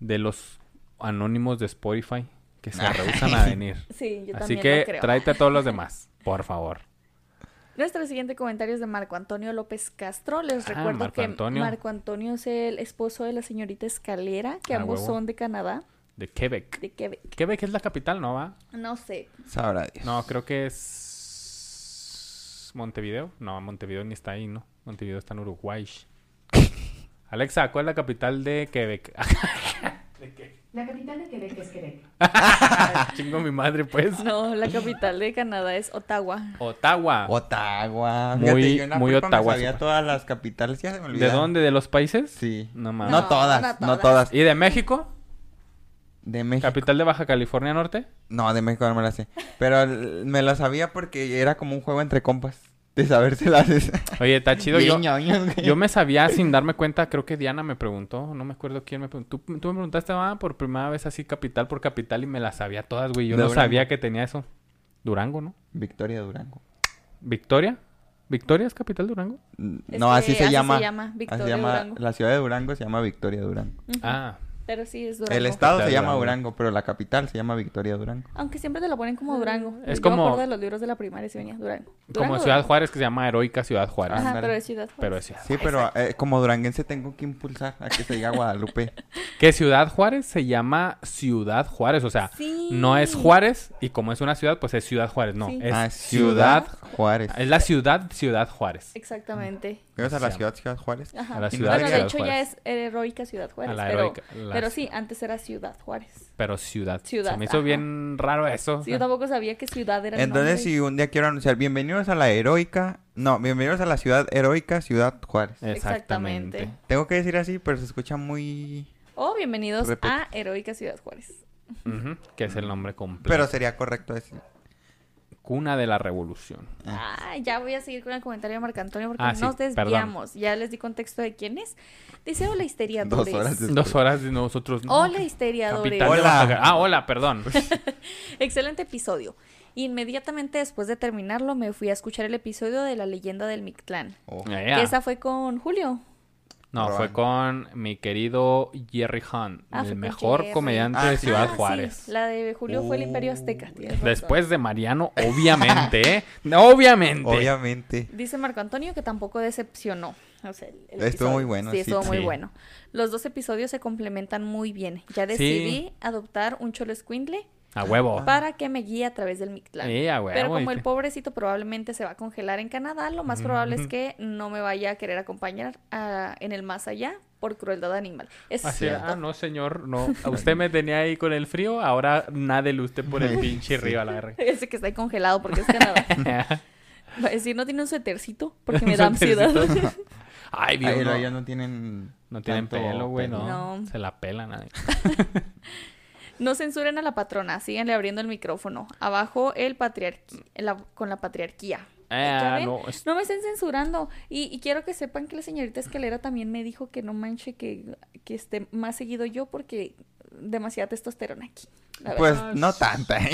de 0.00 0.18
los 0.18 0.58
anónimos 0.98 1.58
de 1.58 1.66
Spotify 1.66 2.26
que 2.60 2.72
se 2.72 2.88
rehusan 2.92 3.34
a 3.34 3.44
venir. 3.46 3.76
Sí, 3.94 4.24
yo 4.26 4.36
Así 4.36 4.56
también 4.56 4.60
que 4.60 4.78
lo 4.80 4.84
creo. 4.86 5.00
tráete 5.00 5.30
a 5.30 5.34
todos 5.34 5.52
los 5.52 5.64
demás, 5.64 6.08
por 6.24 6.42
favor. 6.42 6.80
Nuestro 7.76 8.04
siguiente 8.08 8.34
comentario 8.34 8.74
es 8.74 8.80
de 8.80 8.86
Marco 8.86 9.14
Antonio 9.14 9.52
López 9.52 9.90
Castro. 9.90 10.42
Les 10.42 10.66
Ah, 10.68 10.74
recuerdo 10.74 10.98
Marco 10.98 11.14
que 11.14 11.22
Antonio. 11.24 11.62
Marco 11.62 11.88
Antonio 11.88 12.34
es 12.34 12.48
el 12.48 12.80
esposo 12.80 13.22
de 13.22 13.32
la 13.32 13.42
señorita 13.42 13.86
Escalera, 13.86 14.58
que 14.66 14.74
Ah, 14.74 14.78
ambos 14.80 15.00
huevo. 15.02 15.14
son 15.14 15.26
de 15.26 15.36
Canadá, 15.36 15.84
De 16.18 16.28
Quebec. 16.28 16.80
de 16.80 16.90
Quebec. 16.90 17.20
Quebec 17.36 17.62
es 17.62 17.70
la 17.70 17.78
capital, 17.80 18.20
¿no 18.20 18.34
va? 18.34 18.56
No 18.72 18.96
sé. 18.96 19.28
Sabrá 19.46 19.86
Dios. 19.94 20.04
No, 20.04 20.24
creo 20.26 20.44
que 20.44 20.66
es 20.66 22.72
Montevideo. 22.74 23.30
No, 23.38 23.60
Montevideo 23.60 24.02
ni 24.04 24.14
está 24.14 24.32
ahí, 24.32 24.46
¿no? 24.48 24.66
Montevideo 24.84 25.18
está 25.18 25.34
en 25.34 25.40
Uruguay. 25.40 25.88
Alexa, 27.30 27.70
¿cuál 27.70 27.84
es 27.84 27.86
la 27.86 27.94
capital 27.94 28.42
de 28.44 28.68
Quebec? 28.72 29.14
La 30.74 30.86
capital 30.86 31.18
de 31.18 31.28
Quebec 31.30 31.58
es 31.58 31.68
Quebec. 31.70 32.04
Chingo 33.16 33.40
mi 33.40 33.50
madre, 33.50 33.84
pues. 33.86 34.22
No, 34.22 34.54
la 34.54 34.68
capital 34.68 35.18
de 35.18 35.32
Canadá 35.32 35.74
es 35.76 35.90
Ottawa. 35.94 36.42
Ottawa. 36.58 37.26
Ottawa. 37.28 38.36
Muy- 38.36 38.46
Fíjate, 38.62 38.76
yo 38.76 38.84
en 38.84 38.90
la 38.90 38.98
muy 38.98 39.12
prepa 39.12 39.28
me 39.28 39.36
Ottawa, 39.36 39.52
sabía 39.54 39.72
sí. 39.72 39.78
todas 39.78 40.04
las 40.04 40.24
capitales. 40.26 40.82
Ya 40.82 40.92
se 40.92 41.00
me 41.00 41.18
¿De 41.18 41.30
dónde? 41.30 41.60
¿De 41.60 41.70
los 41.70 41.88
países? 41.88 42.30
Sí. 42.30 42.68
No 42.74 42.92
No, 42.92 42.92
mames. 42.92 43.12
No, 43.12 43.26
todas, 43.28 43.80
no 43.80 43.86
no 43.86 43.98
todas. 43.98 44.32
¿Y 44.32 44.40
de 44.40 44.54
México? 44.54 45.08
De 46.30 46.44
México. 46.44 46.66
¿Capital 46.68 46.98
de 46.98 47.04
Baja 47.04 47.24
California 47.24 47.72
Norte? 47.72 48.06
No, 48.28 48.52
de 48.52 48.60
México 48.60 48.86
no 48.86 48.94
me 48.94 49.02
la 49.02 49.12
sé. 49.12 49.28
Pero 49.58 49.86
me 50.26 50.42
la 50.42 50.54
sabía 50.56 50.92
porque 50.92 51.40
era 51.40 51.56
como 51.56 51.74
un 51.74 51.80
juego 51.80 52.02
entre 52.02 52.20
compas. 52.22 52.60
De 52.94 53.06
sabérselas. 53.06 53.66
Oye, 54.20 54.36
está 54.36 54.56
chido. 54.56 54.80
Yo, 54.80 54.98
yo 55.62 55.76
me 55.76 55.88
sabía 55.88 56.28
sin 56.28 56.50
darme 56.50 56.74
cuenta, 56.74 57.08
creo 57.08 57.24
que 57.24 57.36
Diana 57.36 57.62
me 57.62 57.76
preguntó, 57.76 58.34
no 58.34 58.44
me 58.44 58.52
acuerdo 58.54 58.82
quién 58.84 59.00
me 59.00 59.08
preguntó. 59.08 59.38
Tú, 59.38 59.58
tú 59.58 59.68
me 59.68 59.74
preguntaste, 59.74 60.12
va, 60.12 60.38
por 60.38 60.56
primera 60.56 60.90
vez 60.90 61.06
así 61.06 61.24
capital 61.24 61.68
por 61.68 61.80
capital 61.80 62.24
y 62.24 62.26
me 62.26 62.40
las 62.40 62.56
sabía 62.56 62.82
todas, 62.82 63.12
güey. 63.12 63.28
Yo 63.28 63.36
De 63.36 63.42
no 63.44 63.48
Durango. 63.48 63.62
sabía 63.64 63.86
que 63.88 63.96
tenía 63.98 64.24
eso. 64.24 64.44
Durango, 65.04 65.40
¿no? 65.40 65.54
Victoria 65.72 66.20
Durango. 66.20 66.60
¿Victoria? 67.20 67.78
¿Victoria 68.28 68.66
es 68.66 68.74
capital 68.74 69.06
de 69.06 69.10
Durango? 69.14 69.38
Es 69.90 69.98
No, 69.98 70.08
que 70.08 70.12
así 70.18 70.34
se 70.34 70.44
así 70.44 70.52
llama. 70.52 70.76
se 70.76 70.82
llama, 70.82 71.04
así 71.04 71.18
Victoria 71.18 71.44
se 71.44 71.50
llama- 71.50 71.70
Durango. 71.70 71.94
La 72.00 72.12
ciudad 72.12 72.30
de 72.32 72.36
Durango 72.36 72.74
se 72.76 72.84
llama 72.84 73.00
Victoria 73.00 73.40
Durango. 73.40 73.82
Ah, 74.02 74.36
Pero 74.68 74.84
sí, 74.84 75.06
es 75.06 75.18
Durango. 75.18 75.34
El 75.38 75.46
estado 75.46 75.80
se 75.80 75.90
llama 75.90 76.12
Durango. 76.12 76.20
Durango, 76.20 76.56
pero 76.56 76.70
la 76.70 76.82
capital 76.82 77.26
se 77.28 77.38
llama 77.38 77.54
Victoria 77.54 77.96
Durango. 77.96 78.28
Aunque 78.34 78.58
siempre 78.58 78.82
te 78.82 78.88
lo 78.88 78.98
ponen 78.98 79.16
como 79.16 79.38
Durango. 79.38 79.78
Es 79.86 79.98
Yo 79.98 80.02
como- 80.02 80.16
me 80.16 80.22
acuerdo 80.24 80.40
de 80.42 80.46
los 80.46 80.60
libros 80.60 80.80
de 80.82 80.86
la 80.86 80.94
primaria 80.96 81.28
si 81.30 81.38
venía 81.38 81.54
Durango. 81.54 81.86
Como 81.86 81.96
Durango, 82.08 82.34
Ciudad 82.40 82.54
Durango. 82.56 82.66
Juárez, 82.66 82.90
que 82.90 82.98
se 82.98 83.00
llama 83.00 83.26
Heroica 83.26 83.64
Ciudad 83.64 83.88
Juárez. 83.88 84.18
Ajá, 84.18 84.38
pero 84.40 84.52
es 84.52 84.64
Ciudad 84.64 84.84
Juárez. 84.84 85.00
Pero 85.00 85.16
es 85.16 85.24
Ciudad 85.24 85.40
Sí, 85.48 85.54
pero 85.62 85.90
eh, 85.94 86.12
como 86.18 86.38
duranguense 86.40 86.84
tengo 86.84 87.16
que 87.16 87.24
impulsar 87.24 87.76
a 87.80 87.88
que 87.88 88.04
se 88.04 88.14
diga 88.14 88.28
Guadalupe. 88.30 88.92
Que 89.40 89.52
Ciudad 89.54 89.88
Juárez 89.88 90.26
se 90.26 90.44
llama 90.44 90.98
Ciudad 91.02 91.66
Juárez, 91.66 92.04
o 92.04 92.10
sea, 92.10 92.30
Sí. 92.36 92.68
no 92.70 92.98
es 92.98 93.14
Juárez 93.14 93.72
y 93.80 93.88
como 93.88 94.12
es 94.12 94.20
una 94.20 94.34
ciudad, 94.34 94.58
pues 94.58 94.74
es 94.74 94.84
Ciudad 94.84 95.08
Juárez, 95.08 95.34
no, 95.34 95.46
Sí. 95.46 95.60
es 95.62 95.72
ah, 95.72 95.88
Ciudad, 95.90 96.66
Juárez. 96.96 97.30
es 97.38 97.48
la 97.48 97.60
ciudad 97.60 98.10
Ciudad 98.12 98.48
Juárez. 98.50 98.90
Exactamente. 98.94 99.80
¿Ibas 99.96 100.12
a 100.12 100.20
la 100.20 100.30
ciudad 100.30 100.54
Ciudad 100.54 100.76
Juárez? 100.76 101.14
Ajá. 101.16 101.36
A 101.36 101.40
la 101.40 101.50
ciudad 101.50 101.74
bueno, 101.74 101.88
de 101.90 102.02
hecho 102.02 102.18
ya 102.18 102.40
es 102.40 102.56
heroica 102.64 103.26
Ciudad 103.26 103.50
Juárez. 103.50 103.72
A 103.72 103.74
la 103.76 103.86
pero, 103.88 103.98
heroica, 104.00 104.22
la- 104.36 104.57
pero 104.60 104.70
sí, 104.70 104.88
antes 104.92 105.22
era 105.22 105.38
Ciudad 105.38 105.76
Juárez. 105.84 106.32
Pero 106.36 106.56
ciudad. 106.56 107.00
Ciudad, 107.04 107.32
Se 107.32 107.36
me 107.36 107.44
hizo 107.44 107.58
ajá. 107.58 107.64
bien 107.64 108.16
raro 108.18 108.46
eso. 108.46 108.82
Sí, 108.84 108.90
yo 108.90 108.98
tampoco 108.98 109.26
sabía 109.28 109.56
que 109.56 109.66
ciudad 109.66 110.04
era 110.04 110.20
Entonces, 110.22 110.62
si 110.62 110.80
un 110.80 110.96
día 110.96 111.08
quiero 111.08 111.28
anunciar, 111.28 111.56
bienvenidos 111.56 112.08
a 112.08 112.14
la 112.14 112.30
heroica, 112.30 113.00
no, 113.14 113.38
bienvenidos 113.38 113.80
a 113.80 113.86
la 113.86 113.96
ciudad 113.96 114.26
heroica 114.30 114.80
Ciudad 114.80 115.20
Juárez. 115.26 115.62
Exactamente. 115.62 116.58
Exactamente. 116.58 116.86
Tengo 116.86 117.06
que 117.06 117.14
decir 117.16 117.36
así, 117.36 117.58
pero 117.58 117.76
se 117.76 117.84
escucha 117.84 118.16
muy... 118.16 118.86
Oh, 119.14 119.34
bienvenidos 119.34 119.88
a 120.02 120.28
Heroica 120.32 120.74
Ciudad 120.74 120.98
Juárez. 121.02 121.44
Que 122.36 122.44
es 122.44 122.56
el 122.56 122.68
nombre 122.68 122.94
completo. 122.94 123.28
Pero 123.28 123.46
sería 123.46 123.76
correcto 123.76 124.14
decir. 124.14 124.38
Cuna 125.48 125.78
de 125.78 125.86
la 125.86 125.96
Revolución. 125.96 126.60
Ah, 126.84 127.34
ya 127.40 127.58
voy 127.58 127.72
a 127.72 127.80
seguir 127.80 128.04
con 128.04 128.12
el 128.12 128.20
comentario 128.20 128.56
de 128.56 128.60
Marco 128.60 128.82
Antonio 128.82 129.08
porque 129.08 129.22
Ah, 129.24 129.34
sí, 129.34 129.40
nos 129.40 129.56
perdón. 129.56 129.74
desviamos. 129.86 130.34
Ya 130.34 130.54
les 130.56 130.70
di 130.70 130.76
contexto 130.76 131.22
de 131.22 131.36
quién 131.36 131.56
es. 131.56 131.74
Dice, 132.26 132.46
hola 132.48 132.64
histeriadores. 132.64 133.32
Dos 133.32 133.40
horas 133.40 133.58
de- 133.58 133.68
Dos 133.68 133.94
horas 133.94 134.22
de 134.22 134.30
nosotros. 134.30 134.84
no. 134.84 134.92
Hola 134.94 135.22
histeriadores. 135.22 136.02
Hola. 136.02 136.60
Ah, 136.62 136.76
hola, 136.76 137.06
perdón. 137.06 137.44
Excelente 138.38 138.82
episodio. 138.82 139.36
Inmediatamente 139.74 140.58
después 140.58 140.86
de 140.86 140.96
terminarlo 140.96 141.54
me 141.54 141.72
fui 141.72 141.88
a 141.88 141.94
escuchar 141.94 142.26
el 142.26 142.34
episodio 142.34 142.82
de 142.82 142.94
la 142.96 143.06
leyenda 143.06 143.46
del 143.46 143.62
Mictlán. 143.62 144.16
Oh. 144.26 144.44
Que 144.44 144.82
esa 144.82 145.00
fue 145.00 145.16
con 145.18 145.58
Julio. 145.60 145.98
No, 146.70 146.90
fue 146.90 147.10
con 147.12 147.66
mi 147.72 147.96
querido 147.96 148.70
Jerry 148.92 149.22
Hunt, 149.32 149.62
Ah, 149.70 149.84
el 149.86 149.96
mejor 149.96 150.40
Jerry. 150.42 150.52
comediante 150.52 150.98
Ah, 151.00 151.10
de. 151.10 151.16
Ciudad 151.16 151.44
Ah, 151.44 151.48
sí, 151.50 151.56
Juárez. 151.56 152.08
La 152.08 152.26
de 152.26 152.52
Julio 152.54 152.82
fue 152.82 152.96
el 152.96 153.02
Imperio 153.04 153.32
Azteca. 153.32 153.66
razón. 153.74 153.98
Después 154.04 154.48
de 154.50 154.58
Mariano, 154.58 155.12
obviamente, 155.16 156.16
¿eh? 156.18 156.24
Obviamente. 156.54 157.24
Obviamente. 157.26 158.08
Dice 158.12 158.36
Marco 158.36 158.60
Antonio 158.60 158.92
que 158.92 159.02
tampoco 159.02 159.38
decepcionó. 159.38 160.14
O 160.44 160.52
sea, 160.52 160.68
el- 160.90 161.02
Estuvo 161.02 161.30
muy 161.30 161.44
bueno, 161.44 161.70
Sí, 161.70 161.78
sí, 161.78 161.80
estuvo 161.90 162.04
muy 162.04 162.18
sí. 162.18 162.24
bueno. 162.24 162.52
Los 162.92 163.10
dos 163.10 163.24
episodios 163.24 163.70
se 163.70 163.80
complementan 163.80 164.44
muy 164.44 164.72
bien. 164.72 165.02
Ya 165.14 165.26
decidí 165.26 165.92
adoptar 166.00 166.58
un 166.60 166.72
cholo 166.72 166.92
escuincle 166.92 167.46
A 167.74 167.84
huevo. 167.84 168.24
para 168.24 168.52
que 168.54 168.68
me 168.68 168.80
guíe 168.82 169.04
a 169.04 169.14
través 169.14 169.38
del 169.38 169.50
Mictlán. 169.50 169.86
Sí, 169.86 170.08
a 170.08 170.20
huevo, 170.22 170.34
Pero 170.34 170.48
como 170.48 170.70
el 170.70 170.80
pobrecito 170.82 171.30
probablemente 171.32 171.94
se 171.94 172.04
va 172.04 172.12
a 172.12 172.14
congelar 172.16 172.58
en 172.60 172.68
Canadá, 172.68 173.10
lo 173.10 173.24
más 173.24 173.42
probable 173.42 173.76
es 173.76 173.86
que 173.86 174.14
no 174.18 174.50
me 174.50 174.60
vaya 174.60 174.92
a 174.92 174.94
querer 174.96 175.18
acompañar 175.18 175.78
a- 175.90 176.34
en 176.40 176.52
el 176.52 176.62
más 176.62 176.88
allá 176.88 177.14
por 177.40 177.56
crueldad 177.56 177.94
animal. 177.94 178.28
Es 178.50 178.64
Así, 178.64 178.86
cierto. 178.86 179.04
ah, 179.06 179.14
no, 179.16 179.32
señor, 179.32 179.86
no. 179.86 180.08
Usted 180.24 180.56
me 180.56 180.70
tenía 180.70 180.98
ahí 181.00 181.16
con 181.16 181.32
el 181.32 181.46
frío, 181.46 181.80
ahora 181.80 182.24
nádele 182.32 182.82
usted 182.82 183.04
por 183.04 183.22
el 183.22 183.38
pinche 183.40 183.76
río 183.76 184.00
a 184.00 184.04
la 184.04 184.12
verga. 184.12 184.34
Ese 184.38 184.68
que 184.68 184.76
está 184.76 184.88
ahí 184.88 184.92
congelado 184.94 185.40
porque 185.40 185.60
es 185.60 185.66
Canadá. 185.66 186.04
Va 187.24 187.28
a 187.28 187.30
decir, 187.30 187.54
no 187.54 187.64
tiene 187.64 187.82
un 187.82 187.88
suétercito 187.88 188.56
porque 188.64 188.84
me 188.84 188.96
da 188.96 189.06
ansiedad. 189.06 189.50
Ay, 190.50 190.78
Dios, 190.78 190.92
Ahí 190.96 191.04
no. 191.04 191.14
ellos 191.14 191.32
no 191.32 191.44
tienen... 191.44 192.12
No 192.30 192.42
tienen 192.42 192.66
pelo, 192.66 193.08
güey, 193.08 193.28
no. 193.28 193.78
No. 193.78 193.86
Se 193.86 193.98
la 193.98 194.18
pelan. 194.20 194.52
ahí. 194.52 194.68
No 196.38 196.54
censuren 196.54 196.98
a 196.98 197.02
la 197.02 197.12
patrona, 197.14 197.60
síganle 197.60 197.92
abriendo 197.94 198.20
el 198.20 198.28
micrófono. 198.28 198.86
Abajo 199.00 199.52
el 199.54 199.76
patriarquía, 199.76 200.42
con 200.94 201.08
la 201.08 201.16
patriarquía. 201.16 201.86
¿Ya 202.10 202.54
Ah, 202.54 202.56
ven? 202.56 202.64
no. 202.66 202.88
es- 202.88 203.04
No 203.04 203.14
me 203.14 203.22
estén 203.22 203.42
censurando. 203.42 204.08
Y, 204.30 204.44
y 204.44 204.60
quiero 204.60 204.84
que 204.84 204.94
sepan 204.94 205.26
que 205.26 205.36
la 205.36 205.42
señorita 205.42 205.78
Escalera 205.80 206.20
también 206.20 206.50
me 206.50 206.62
dijo 206.64 206.90
que 206.90 207.02
no 207.02 207.12
manche 207.12 207.52
que, 207.54 207.84
que 208.24 208.34
esté 208.34 208.66
más 208.70 208.96
seguido 208.96 209.26
yo 209.26 209.46
porque 209.46 209.94
demasiada 210.40 210.88
testosterona 210.88 211.46
aquí. 211.46 211.66
la 212.02 212.14
Pues 212.16 212.34
verdad. 212.34 212.54
no 212.54 212.72
tanta. 212.72 213.18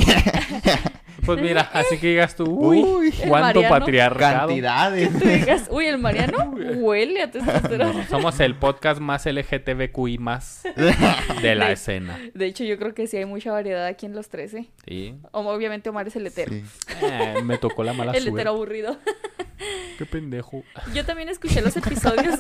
Pues 1.25 1.41
mira, 1.41 1.63
así 1.73 1.97
que 1.99 2.09
digas 2.09 2.37
tú, 2.37 2.45
uy, 2.45 2.83
Uy, 2.83 3.07
el 3.23 3.29
cuánto 3.31 3.61
Mariano. 3.63 3.69
patriarcado. 3.79 4.49
Cantidades. 4.49 5.11
Tú 5.19 5.27
digas, 5.27 5.69
uy, 5.71 5.87
el 5.87 5.97
Mariano 5.97 6.51
huele 6.77 7.23
a 7.23 7.31
testosterona. 7.31 7.93
No, 7.95 8.07
somos 8.09 8.39
el 8.41 8.57
podcast 8.57 9.01
más 9.01 9.25
LGTBQI 9.25 10.19
más 10.19 10.65
de 11.41 11.55
la 11.55 11.69
De- 11.69 11.73
escena. 11.73 12.19
De 12.35 12.45
hecho, 12.47 12.65
yo 12.65 12.77
creo 12.79 12.93
que 12.93 13.07
sí 13.07 13.17
hay 13.17 13.25
mucha 13.25 13.53
variedad 13.53 13.87
aquí 13.87 14.05
en 14.05 14.15
los 14.15 14.29
13. 14.29 14.67
Sí. 14.87 15.15
O, 15.31 15.41
obviamente 15.49 15.89
Omar 15.89 16.09
es 16.09 16.17
el 16.17 16.27
hetero. 16.27 16.53
Sí. 16.53 16.63
Eh, 17.03 17.37
me 17.43 17.57
tocó 17.57 17.85
la 17.85 17.95
mala 17.95 18.11
el 18.13 18.19
suerte. 18.25 18.41
hetero 18.41 18.51
aburrido. 18.51 18.99
Qué 19.97 20.05
pendejo. 20.05 20.63
Yo 20.93 21.07
también 21.07 21.31
escuché 21.31 21.63
los 21.63 21.75
episodios. 21.77 22.39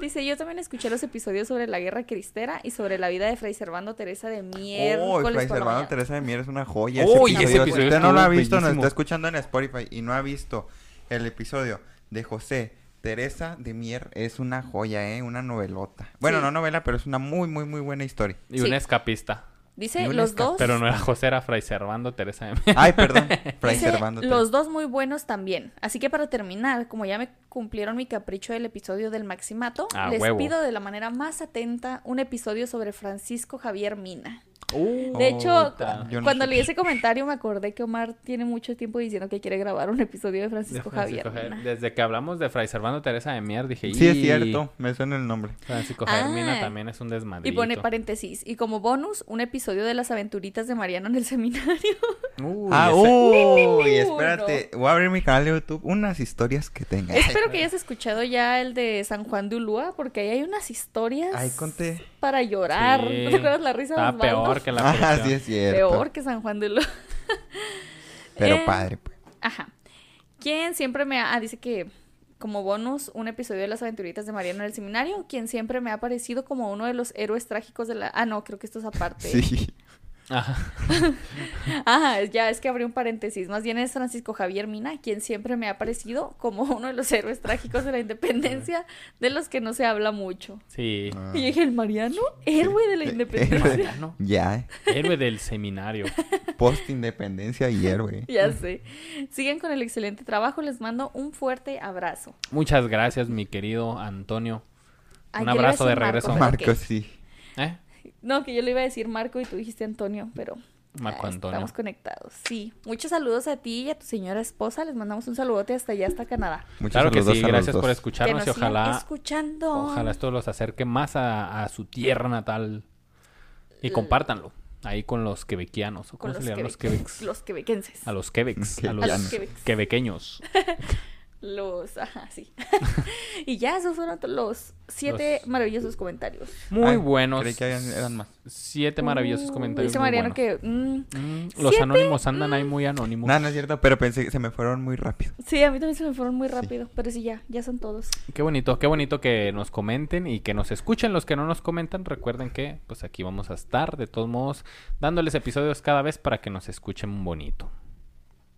Dice, 0.00 0.24
yo 0.24 0.36
también 0.36 0.60
escuché 0.60 0.90
los 0.90 1.02
episodios 1.02 1.48
sobre 1.48 1.66
la 1.66 1.80
guerra 1.80 2.04
cristera 2.06 2.60
y 2.62 2.70
sobre 2.70 2.98
la 2.98 3.08
vida 3.08 3.26
de 3.26 3.36
Fray 3.36 3.52
Servando 3.52 3.94
Teresa 3.96 4.28
de 4.28 4.38
Oh, 4.40 4.42
miércoles 4.44 5.32
Fray 5.34 5.48
Servando. 5.48 5.88
Teresa 5.88 6.14
de 6.14 6.20
Mier 6.20 6.40
es 6.40 6.46
una 6.48 6.64
joya. 6.64 7.04
Uy, 7.04 7.32
ese 7.32 7.42
ese 7.44 7.56
episodio, 7.56 7.62
episodio 7.62 7.82
si 7.82 7.88
usted 7.88 8.00
no 8.00 8.12
lo 8.12 8.20
ha 8.20 8.28
visto, 8.28 8.54
nos 8.56 8.64
bellísimo. 8.64 8.80
está 8.82 8.88
escuchando 8.88 9.26
en 9.28 9.34
Spotify 9.34 9.86
y 9.90 10.02
no 10.02 10.12
ha 10.12 10.22
visto 10.22 10.68
el 11.10 11.26
episodio 11.26 11.80
de 12.10 12.22
José 12.22 12.72
Teresa 13.00 13.56
de 13.58 13.74
Mier, 13.74 14.08
es 14.12 14.38
una 14.38 14.62
joya, 14.62 15.08
¿eh? 15.16 15.22
Una 15.22 15.42
novelota. 15.42 16.10
Bueno, 16.20 16.38
Sí. 16.38 16.44
no 16.44 16.50
novela, 16.52 16.84
pero 16.84 16.96
es 16.96 17.06
una 17.06 17.18
muy, 17.18 17.48
muy, 17.48 17.64
muy 17.64 17.80
buena 17.80 18.04
historia. 18.04 18.36
Y 18.50 18.58
Sí. 18.60 18.64
un 18.66 18.74
escapista. 18.74 19.46
Dice, 19.78 20.08
los 20.12 20.34
dos... 20.34 20.56
Pero 20.58 20.78
no 20.80 20.88
era 20.88 20.98
José, 20.98 21.28
era 21.28 21.40
Fray 21.40 21.62
Servando 21.62 22.12
Teresa 22.12 22.46
de 22.46 22.52
Mier. 22.54 22.76
Ay, 22.76 22.92
perdón. 22.94 23.28
Fray 23.60 23.76
Dice, 23.76 23.90
Servando 23.92 24.20
Teresa. 24.20 24.36
los 24.36 24.50
dos 24.50 24.68
muy 24.68 24.84
buenos 24.86 25.24
también. 25.24 25.72
Así 25.80 26.00
que 26.00 26.10
para 26.10 26.28
terminar, 26.28 26.88
como 26.88 27.04
ya 27.04 27.16
me 27.16 27.28
cumplieron 27.48 27.94
mi 27.96 28.04
capricho 28.04 28.52
del 28.52 28.64
episodio 28.66 29.10
del 29.12 29.22
Maximato, 29.22 29.86
Ah, 29.94 30.08
les 30.10 30.20
huevo. 30.20 30.36
pido 30.36 30.60
de 30.60 30.72
la 30.72 30.80
manera 30.80 31.10
más 31.10 31.40
atenta 31.42 32.00
un 32.04 32.18
episodio 32.18 32.66
sobre 32.66 32.92
Francisco 32.92 33.56
Javier 33.58 33.94
Mina. 33.96 34.42
Uh, 34.74 35.16
De 35.16 35.28
hecho, 35.28 35.74
no 36.10 36.22
cuando 36.22 36.44
sé. 36.44 36.50
leí 36.50 36.60
ese 36.60 36.74
comentario 36.74 37.24
me 37.24 37.32
acordé 37.32 37.72
que 37.72 37.82
Omar 37.82 38.14
tiene 38.24 38.44
mucho 38.44 38.76
tiempo 38.76 38.98
diciendo 38.98 39.28
que 39.28 39.40
quiere 39.40 39.56
grabar 39.56 39.88
un 39.88 40.00
episodio 40.00 40.42
de 40.42 40.48
De 40.48 40.50
Francisco, 40.50 40.90
Javier. 40.90 41.30
Desde 41.64 41.94
que 41.94 42.02
hablamos 42.02 42.38
de 42.38 42.50
Fray 42.50 42.68
Servando 42.68 43.00
Teresa 43.00 43.32
de 43.32 43.40
Mier, 43.40 43.66
dije... 43.66 43.92
Sí, 43.94 44.06
es 44.06 44.16
"Y 44.16 44.22
cierto. 44.22 44.72
Me 44.78 44.94
suena 44.94 45.16
el 45.16 45.26
nombre. 45.26 45.52
Francisco 45.60 46.04
Javier 46.06 46.28
Mina 46.34 46.58
Ah. 46.58 46.60
también 46.60 46.88
es 46.88 47.00
un 47.00 47.08
desmadrito. 47.08 47.48
Y 47.48 47.52
pone 47.56 47.76
paréntesis. 47.78 48.42
Y 48.46 48.56
como 48.56 48.80
bonus, 48.80 49.24
un 49.26 49.40
episodio 49.40 49.84
de 49.84 49.94
las 49.94 50.10
aventuritas 50.10 50.66
de 50.66 50.74
Mariano 50.74 51.08
en 51.08 51.16
el 51.16 51.24
seminario. 51.24 51.72
Uy, 52.42 52.68
ah, 52.72 52.92
uy, 52.94 53.94
espérate. 53.96 54.70
Voy 54.76 54.86
a 54.86 54.92
abrir 54.92 55.10
mi 55.10 55.22
canal 55.22 55.44
de 55.44 55.50
YouTube. 55.50 55.80
Unas 55.82 56.20
historias 56.20 56.70
que 56.70 56.84
tenga. 56.84 57.14
Espero 57.16 57.50
que 57.50 57.58
hayas 57.58 57.72
escuchado 57.74 58.22
ya 58.22 58.60
el 58.60 58.74
de 58.74 59.02
San 59.04 59.24
Juan 59.24 59.48
de 59.48 59.56
Ulúa, 59.56 59.92
porque 59.96 60.20
ahí 60.20 60.28
hay 60.30 60.42
unas 60.44 60.70
historias 60.70 61.34
Ay, 61.34 61.50
conté. 61.56 62.00
para 62.20 62.42
llorar. 62.42 63.00
Sí. 63.00 63.26
¿Te 63.30 63.36
acuerdas 63.36 63.60
la 63.60 63.72
risa 63.72 63.94
de 63.96 64.00
Está 64.02 64.14
Osvaldo? 64.16 64.44
Peor 64.60 64.62
que 64.62 64.72
la 64.72 64.90
Ah, 65.10 65.20
sí 65.24 65.32
es 65.32 65.44
cierto. 65.44 65.76
Peor 65.76 66.12
que 66.12 66.22
San 66.22 66.42
Juan 66.42 66.60
de 66.60 66.66
Ulúa. 66.68 66.82
Pero 68.38 68.56
Eh, 68.56 68.62
padre, 68.66 68.96
pues. 68.96 69.16
Ajá. 69.40 69.68
Quien 70.40 70.74
siempre 70.74 71.04
me 71.04 71.18
ha... 71.18 71.34
Ah, 71.34 71.40
dice 71.40 71.56
que 71.58 71.90
como 72.38 72.62
bonus 72.62 73.10
un 73.14 73.26
episodio 73.26 73.62
de 73.62 73.68
las 73.68 73.82
aventuritas 73.82 74.24
de 74.24 74.32
Mariano 74.32 74.60
en 74.60 74.66
el 74.66 74.72
seminario, 74.74 75.26
quien 75.28 75.48
siempre 75.48 75.80
me 75.80 75.90
ha 75.90 75.98
parecido 75.98 76.44
como 76.44 76.70
uno 76.70 76.86
de 76.86 76.94
los 76.94 77.12
héroes 77.16 77.46
trágicos 77.48 77.88
de 77.88 77.96
la... 77.96 78.10
Ah, 78.14 78.26
no, 78.26 78.44
creo 78.44 78.58
que 78.58 78.66
esto 78.66 78.78
es 78.78 78.84
aparte. 78.84 79.28
Sí. 79.42 79.68
Ajá. 80.30 80.56
Ajá, 81.86 82.24
ya 82.24 82.50
es 82.50 82.60
que 82.60 82.68
abrí 82.68 82.84
un 82.84 82.92
paréntesis. 82.92 83.48
Más 83.48 83.62
bien 83.62 83.78
es 83.78 83.92
Francisco 83.92 84.32
Javier 84.32 84.66
Mina, 84.66 85.00
quien 85.00 85.20
siempre 85.20 85.56
me 85.56 85.68
ha 85.68 85.78
parecido 85.78 86.34
como 86.38 86.62
uno 86.64 86.86
de 86.88 86.92
los 86.92 87.10
héroes 87.12 87.40
trágicos 87.40 87.84
de 87.84 87.92
la 87.92 87.98
independencia, 87.98 88.84
de 89.20 89.30
los 89.30 89.48
que 89.48 89.60
no 89.60 89.72
se 89.72 89.86
habla 89.86 90.12
mucho. 90.12 90.60
Sí. 90.66 91.10
Ah. 91.16 91.32
Y 91.34 91.46
dije, 91.46 91.62
el 91.62 91.72
Mariano, 91.72 92.20
héroe 92.44 92.88
de 92.88 92.96
la 92.96 93.04
independencia. 93.04 93.58
Mariano, 93.68 94.14
Ya, 94.18 94.54
eh. 94.56 94.66
héroe 94.86 95.16
del 95.16 95.38
seminario. 95.38 96.06
Post 96.56 96.90
independencia 96.90 97.70
y 97.70 97.86
héroe. 97.86 98.24
Ya 98.28 98.52
sé. 98.52 98.82
Sigan 99.30 99.58
con 99.58 99.72
el 99.72 99.80
excelente 99.82 100.24
trabajo. 100.24 100.60
Les 100.62 100.80
mando 100.80 101.10
un 101.14 101.32
fuerte 101.32 101.80
abrazo. 101.80 102.34
Muchas 102.50 102.86
gracias, 102.88 103.28
mi 103.28 103.46
querido 103.46 103.98
Antonio. 103.98 104.62
Ay, 105.32 105.42
Un 105.44 105.48
abrazo 105.50 105.86
de 105.86 105.94
regreso. 105.94 106.28
pero 106.28 106.38
Marco, 106.40 106.70
ok. 106.70 106.76
sí. 106.76 107.06
¿Eh? 107.56 107.76
No, 108.22 108.44
que 108.44 108.54
yo 108.54 108.62
le 108.62 108.70
iba 108.72 108.80
a 108.80 108.84
decir 108.84 109.08
Marco 109.08 109.40
y 109.40 109.44
tú 109.44 109.56
dijiste 109.56 109.84
Antonio, 109.84 110.30
pero 110.34 110.56
Marco 111.00 111.26
ah, 111.26 111.28
Antonio. 111.28 111.54
estamos 111.56 111.72
conectados. 111.72 112.32
Sí. 112.46 112.72
Muchos 112.84 113.10
saludos 113.10 113.46
a 113.46 113.56
ti 113.58 113.82
y 113.84 113.90
a 113.90 113.98
tu 113.98 114.04
señora 114.06 114.40
esposa. 114.40 114.84
Les 114.84 114.94
mandamos 114.94 115.28
un 115.28 115.36
saludote 115.36 115.74
hasta 115.74 115.92
allá, 115.92 116.06
hasta 116.08 116.26
Canadá. 116.26 116.64
Muchos 116.80 116.92
Claro 116.92 117.10
que 117.10 117.22
sí, 117.22 117.40
gracias 117.42 117.76
por 117.76 117.90
escucharnos 117.90 118.38
nos 118.38 118.46
y 118.46 118.50
ojalá, 118.50 118.96
escuchando. 118.98 119.72
ojalá 119.72 120.10
esto 120.10 120.30
los 120.30 120.48
acerque 120.48 120.84
más 120.84 121.14
a, 121.16 121.62
a 121.64 121.68
su 121.68 121.84
tierra 121.84 122.28
natal 122.28 122.82
y 123.82 123.90
compártanlo 123.90 124.52
ahí 124.84 125.02
con 125.04 125.24
los 125.24 125.44
quebequianos. 125.44 126.08
¿o 126.14 126.18
con 126.18 126.30
¿Cómo 126.30 126.34
los, 126.34 126.44
se 126.44 126.50
llaman 126.50 126.64
los 126.64 126.78
quebec- 126.78 126.90
quebecs? 126.92 127.22
los 127.22 127.42
quebequenses. 127.42 128.06
A 128.08 128.12
los 128.12 128.30
quebecs, 128.30 128.84
a 128.84 128.92
los 128.92 129.34
quebequeños. 129.64 130.42
Los, 131.40 131.96
ajá, 131.98 132.28
sí. 132.32 132.52
y 133.46 133.58
ya, 133.58 133.76
esos 133.76 133.94
fueron 133.94 134.18
los 134.34 134.74
siete 134.88 135.38
Los- 135.40 135.48
maravillosos 135.48 135.94
comentarios. 135.94 136.50
Muy 136.70 136.82
Ay, 136.84 136.96
buenos. 136.96 137.42
Creí 137.42 137.54
que 137.54 137.64
eran 137.70 138.16
más. 138.16 138.26
Siete 138.46 139.02
maravillosos 139.02 139.50
Uh, 139.50 139.52
comentarios. 139.52 139.92
Dice 139.92 140.00
Mariano 140.00 140.34
que, 140.34 140.58
mm, 140.60 141.04
Mm, 141.16 141.48
los 141.62 141.70
¿Siete? 141.70 141.82
anónimos 141.84 142.26
andan 142.26 142.52
ahí 142.52 142.64
muy 142.64 142.86
anónimos. 142.86 143.28
No, 143.28 143.38
no 143.38 143.46
es 143.46 143.52
cierto, 143.52 143.80
pero 143.80 143.96
pensé 143.98 144.24
que 144.24 144.32
se 144.32 144.40
me 144.40 144.50
fueron 144.50 144.82
muy 144.82 144.96
rápido. 144.96 145.32
sí, 145.46 145.62
a 145.62 145.70
mí 145.70 145.78
también 145.78 145.94
se 145.94 146.04
me 146.04 146.12
fueron 146.12 146.34
muy 146.34 146.48
rápido, 146.48 146.88
pero 146.96 147.08
sí, 147.12 147.22
ya, 147.22 147.42
ya 147.48 147.62
son 147.62 147.78
todos. 147.78 148.10
Qué 148.34 148.42
bonito, 148.42 148.80
qué 148.80 148.88
bonito 148.88 149.20
que 149.20 149.52
nos 149.52 149.70
comenten 149.70 150.26
y 150.26 150.40
que 150.40 150.54
nos 150.54 150.72
escuchen. 150.72 151.12
Los 151.12 151.24
que 151.24 151.36
no 151.36 151.46
nos 151.46 151.62
comentan, 151.62 152.04
recuerden 152.04 152.50
que 152.50 152.80
pues 152.88 153.04
aquí 153.04 153.22
vamos 153.22 153.50
a 153.50 153.54
estar, 153.54 153.96
de 153.96 154.08
todos 154.08 154.26
modos, 154.28 154.64
dándoles 154.98 155.36
episodios 155.36 155.82
cada 155.82 156.02
vez 156.02 156.18
para 156.18 156.40
que 156.40 156.50
nos 156.50 156.68
escuchen 156.68 157.22
bonito. 157.24 157.70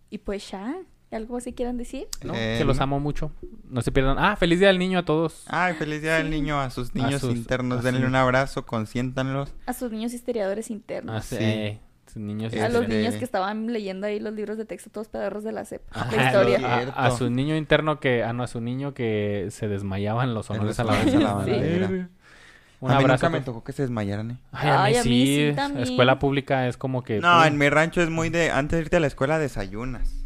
Y 0.09 0.17
pues 0.17 0.49
ya, 0.49 0.75
¿algo 1.11 1.37
así 1.37 1.53
quieran 1.53 1.77
decir? 1.77 2.07
¿no? 2.23 2.33
Eh, 2.35 2.55
que 2.57 2.65
los 2.65 2.79
amo 2.79 2.99
mucho. 2.99 3.31
No 3.69 3.81
se 3.81 3.91
pierdan. 3.91 4.17
Ah, 4.19 4.35
feliz 4.35 4.59
día 4.59 4.69
del 4.69 4.79
niño 4.79 4.99
a 4.99 5.05
todos. 5.05 5.43
Ay, 5.47 5.73
feliz 5.75 6.01
día 6.01 6.15
del 6.15 6.27
Sí. 6.27 6.31
niño 6.31 6.59
a 6.59 6.69
sus 6.69 6.93
niños 6.95 7.21
sus- 7.21 7.35
internos. 7.35 7.83
Denle 7.83 8.05
un 8.05 8.15
abrazo, 8.15 8.65
consiéntanlos. 8.65 9.53
A 9.65 9.73
sus 9.73 9.91
niños 9.91 10.13
historiadores 10.13 10.69
internos. 10.69 11.15
Ah, 11.15 11.21
sí, 11.21 11.35
sí. 11.37 11.79
sus 12.07 12.21
niños. 12.21 12.53
A 12.53 12.67
los 12.69 12.83
Este- 12.83 12.97
niños 12.97 13.15
que 13.15 13.23
estaban 13.23 13.71
leyendo 13.71 14.05
ahí 14.07 14.19
los 14.19 14.33
libros 14.33 14.57
de 14.57 14.65
texto, 14.65 14.89
todos 14.89 15.07
pedorros 15.07 15.43
de 15.45 15.51
la 15.53 15.63
CEP. 15.65 15.81
La 16.11 16.25
historia. 16.25 16.59
a-. 16.93 17.05
A, 17.05 17.11
su 17.11 17.29
niño 17.29 17.55
interno 17.55 17.99
que, 18.01 18.23
ah, 18.23 18.33
no, 18.33 18.43
a 18.43 18.47
su 18.47 18.59
niño 18.59 18.93
que 18.93 19.47
se 19.51 19.67
desmayaban 19.69 20.33
los 20.33 20.49
honores 20.49 20.77
a 20.79 20.83
la 20.83 20.91
honores 20.93 21.15
a 21.15 21.19
la 21.19 21.33
bandera. 21.33 21.87
Un 22.81 22.89
a 22.89 22.95
mí 22.97 23.03
abrazo. 23.03 23.27
nunca 23.27 23.29
me 23.37 23.41
tocó 23.45 23.63
que 23.63 23.73
se 23.73 23.83
desmayaran, 23.83 24.31
¿eh? 24.31 24.37
Ay, 24.51 24.67
a 24.69 24.73
mí 24.73 24.79
Ay, 24.81 24.95
a 24.95 25.03
mí 25.03 25.25
sí. 25.25 25.49
sí 25.51 25.55
también. 25.55 25.83
Escuela 25.83 26.17
pública 26.19 26.67
es 26.67 26.77
como 26.77 27.03
que. 27.03 27.19
No, 27.19 27.45
en 27.45 27.57
mi 27.57 27.69
rancho 27.69 28.01
es 28.01 28.09
muy 28.09 28.29
de... 28.29 28.49
Antes 28.49 28.77
de 28.77 28.81
irte 28.85 28.97
a 28.97 28.99
la 28.99 29.07
escuela, 29.07 29.37
desayunas. 29.39 30.20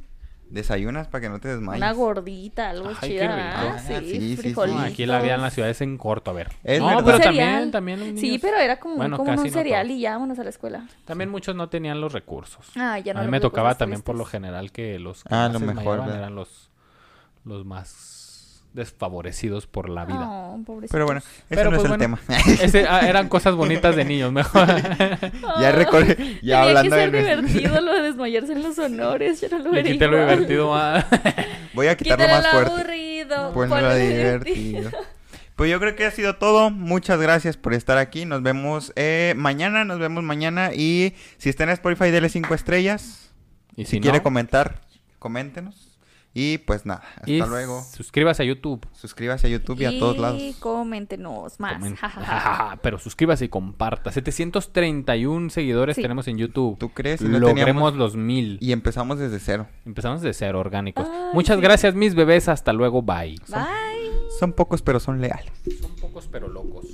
Desayunas 0.56 1.08
para 1.10 1.22
que 1.22 1.30
no 1.30 1.39
te 1.41 1.50
desmayes. 1.50 1.82
Una 1.82 1.91
gordita, 1.91 2.70
algo 2.70 2.88
Ay, 2.88 2.96
qué 3.02 3.08
chida. 3.10 3.36
rico. 3.36 3.48
ah, 3.58 3.76
Ah, 3.76 3.80
sí, 3.80 4.38
sí, 4.38 4.54
sí, 4.56 4.56
aquí 4.80 5.06
la 5.06 5.22
vida 5.22 5.36
en 5.36 5.41
la 5.41 5.52
ciudad 5.52 5.70
es 5.70 5.82
en 5.82 5.98
corto, 5.98 6.32
a 6.32 6.34
ver. 6.34 6.50
Es 6.63 6.80
no, 6.80 6.88
verdad. 6.88 7.04
pero 7.06 7.20
también, 7.20 7.72
también 7.72 8.00
los 8.00 8.20
Sí, 8.22 8.39
pero 8.41 8.56
era 8.58 8.80
como, 8.80 8.96
Bueno, 8.96 9.18
como 9.18 9.34
un 9.34 9.50
cereal 9.50 9.91
y 9.91 10.00
ya 10.00 10.13
vámonos 10.13 10.39
a 10.39 10.44
la 10.46 10.50
escuela. 10.50 10.88
También 11.04 11.30
muchos 11.30 11.58
no 11.58 11.68
tenían 11.68 12.00
los 12.00 12.13
recursos. 12.13 12.72
Ah, 12.78 12.98
ya 13.00 13.13
no 13.13 13.20
a 13.20 13.24
mí 13.24 13.30
me 13.30 13.41
tocaba 13.41 13.76
también 13.76 14.02
por 14.02 14.15
lo 14.15 14.24
general 14.24 14.72
que 14.72 14.98
los 14.98 15.24
que 15.26 15.36
Ah, 15.36 15.50
más 15.50 15.54
lo 15.54 15.60
se 15.60 15.65
mejor, 15.65 16.00
eran 16.08 16.36
los, 16.36 16.70
los 17.44 17.65
más 17.65 17.89
desfavorecidos 18.76 19.66
por 19.66 19.90
la 19.90 20.06
vida. 20.06 20.28
Oh. 20.30 20.64
Pero 20.92 21.06
bueno, 21.06 21.20
ese 21.20 21.34
Pero, 21.50 21.72
no 21.72 21.78
pues, 21.78 21.80
es 21.80 21.92
el 21.92 21.98
bueno. 21.98 22.20
tema. 22.20 22.38
Ese, 22.62 22.86
ah, 22.88 23.08
eran 23.08 23.30
cosas 23.30 23.56
bonitas 23.56 23.96
de 23.96 24.06
niños, 24.06 24.32
mejor. 24.32 24.68
ya 25.60 25.72
recordé... 25.72 26.16
Ya 26.42 26.62
Tenía 26.62 26.62
hablando 26.62 26.96
que 26.96 27.02
ser 27.02 27.12
de... 27.12 27.18
divertido 27.20 27.82
lo 27.82 27.94
de 27.96 28.02
desmayarse 28.04 28.54
en 28.54 28.64
los 28.64 28.78
honores. 28.78 29.42
Yo 29.42 29.50
no 29.50 29.60
lo 29.60 29.72
vería 29.72 29.94
divertido 29.94 30.76
a... 30.76 31.06
Voy 31.74 31.88
a 31.88 31.96
quitarlo 31.96 32.26
Quítale 32.26 32.44
más 32.44 32.52
fuerte. 32.52 32.74
aburrido. 32.74 33.52
Pues 33.54 33.70
ponle 33.70 33.84
lo 33.84 33.90
lo 33.90 33.96
divertido. 33.96 34.92
Pues 35.56 35.72
yo 35.72 35.80
creo 35.80 35.96
que 35.96 36.06
ha 36.06 36.12
sido 36.12 36.36
todo. 36.36 36.70
Muchas 36.70 37.20
gracias 37.20 37.56
por 37.56 37.74
estar 37.74 37.98
aquí. 37.98 38.26
Nos 38.26 38.44
vemos 38.44 38.92
eh, 38.96 39.34
mañana. 39.38 39.86
Nos 39.86 40.00
vemos 40.00 40.24
mañana. 40.24 40.74
Y 40.74 41.16
si 41.38 41.50
está 41.50 41.64
en 41.64 41.70
Spotify, 41.70 42.12
dele 42.12 42.30
cinco 42.30 42.54
estrellas. 42.54 43.34
Y 43.78 43.86
Si, 43.86 43.92
si, 43.92 44.00
quiere 44.02 44.22
comentar, 44.22 44.82
coméntenos. 45.20 45.94
Y 46.38 46.58
pues 46.58 46.86
nada, 46.86 47.02
hasta 47.15 47.32
y 47.32 47.39
luego. 47.39 47.82
suscríbase 47.82 48.43
a 48.43 48.45
YouTube. 48.45 48.86
Suscríbase 48.91 49.48
a 49.48 49.50
YouTube 49.50 49.80
y, 49.80 49.86
a 49.86 49.98
todos 49.98 50.17
lados. 50.17 50.41
Y 50.41 50.54
coméntenos 50.60 51.58
más. 51.62 51.82
Comen-. 51.82 51.98
Pero 52.82 53.00
suscríbase 53.00 53.45
y 53.45 53.48
comparta. 53.50 54.12
731 54.12 55.50
seguidores 55.50 55.95
Sí. 55.95 56.02
tenemos 56.02 56.28
en 56.28 56.38
YouTube. 56.38 56.78
¿Tú 56.78 56.89
crees? 56.89 57.21
Si 57.21 57.26
no 57.26 57.39
Logremos 57.39 57.56
teníamos- 57.56 57.95
los 57.95 58.15
mil. 58.17 58.58
Y 58.60 58.74
empezamos 58.74 59.17
desde 59.17 59.39
cero. 59.39 59.67
Empezamos 59.86 60.21
de 60.21 60.34
cero, 60.34 60.60
orgánicos. 60.60 61.08
Ay, 61.10 61.30
Muchas 61.34 61.56
sí. 61.56 61.62
gracias, 61.62 61.95
mis 61.95 62.15
bebés. 62.15 62.50
Hasta 62.50 62.74
luego. 62.74 63.02
Bye. 63.02 63.38
Bye. 63.48 64.12
Son 64.38 64.52
pocos, 64.52 64.82
pero 64.82 65.00
son 65.00 65.21
leales. 65.21 65.54
Son 65.82 65.95
pocos 65.95 66.28
pero 66.30 66.50
locos. 66.50 66.86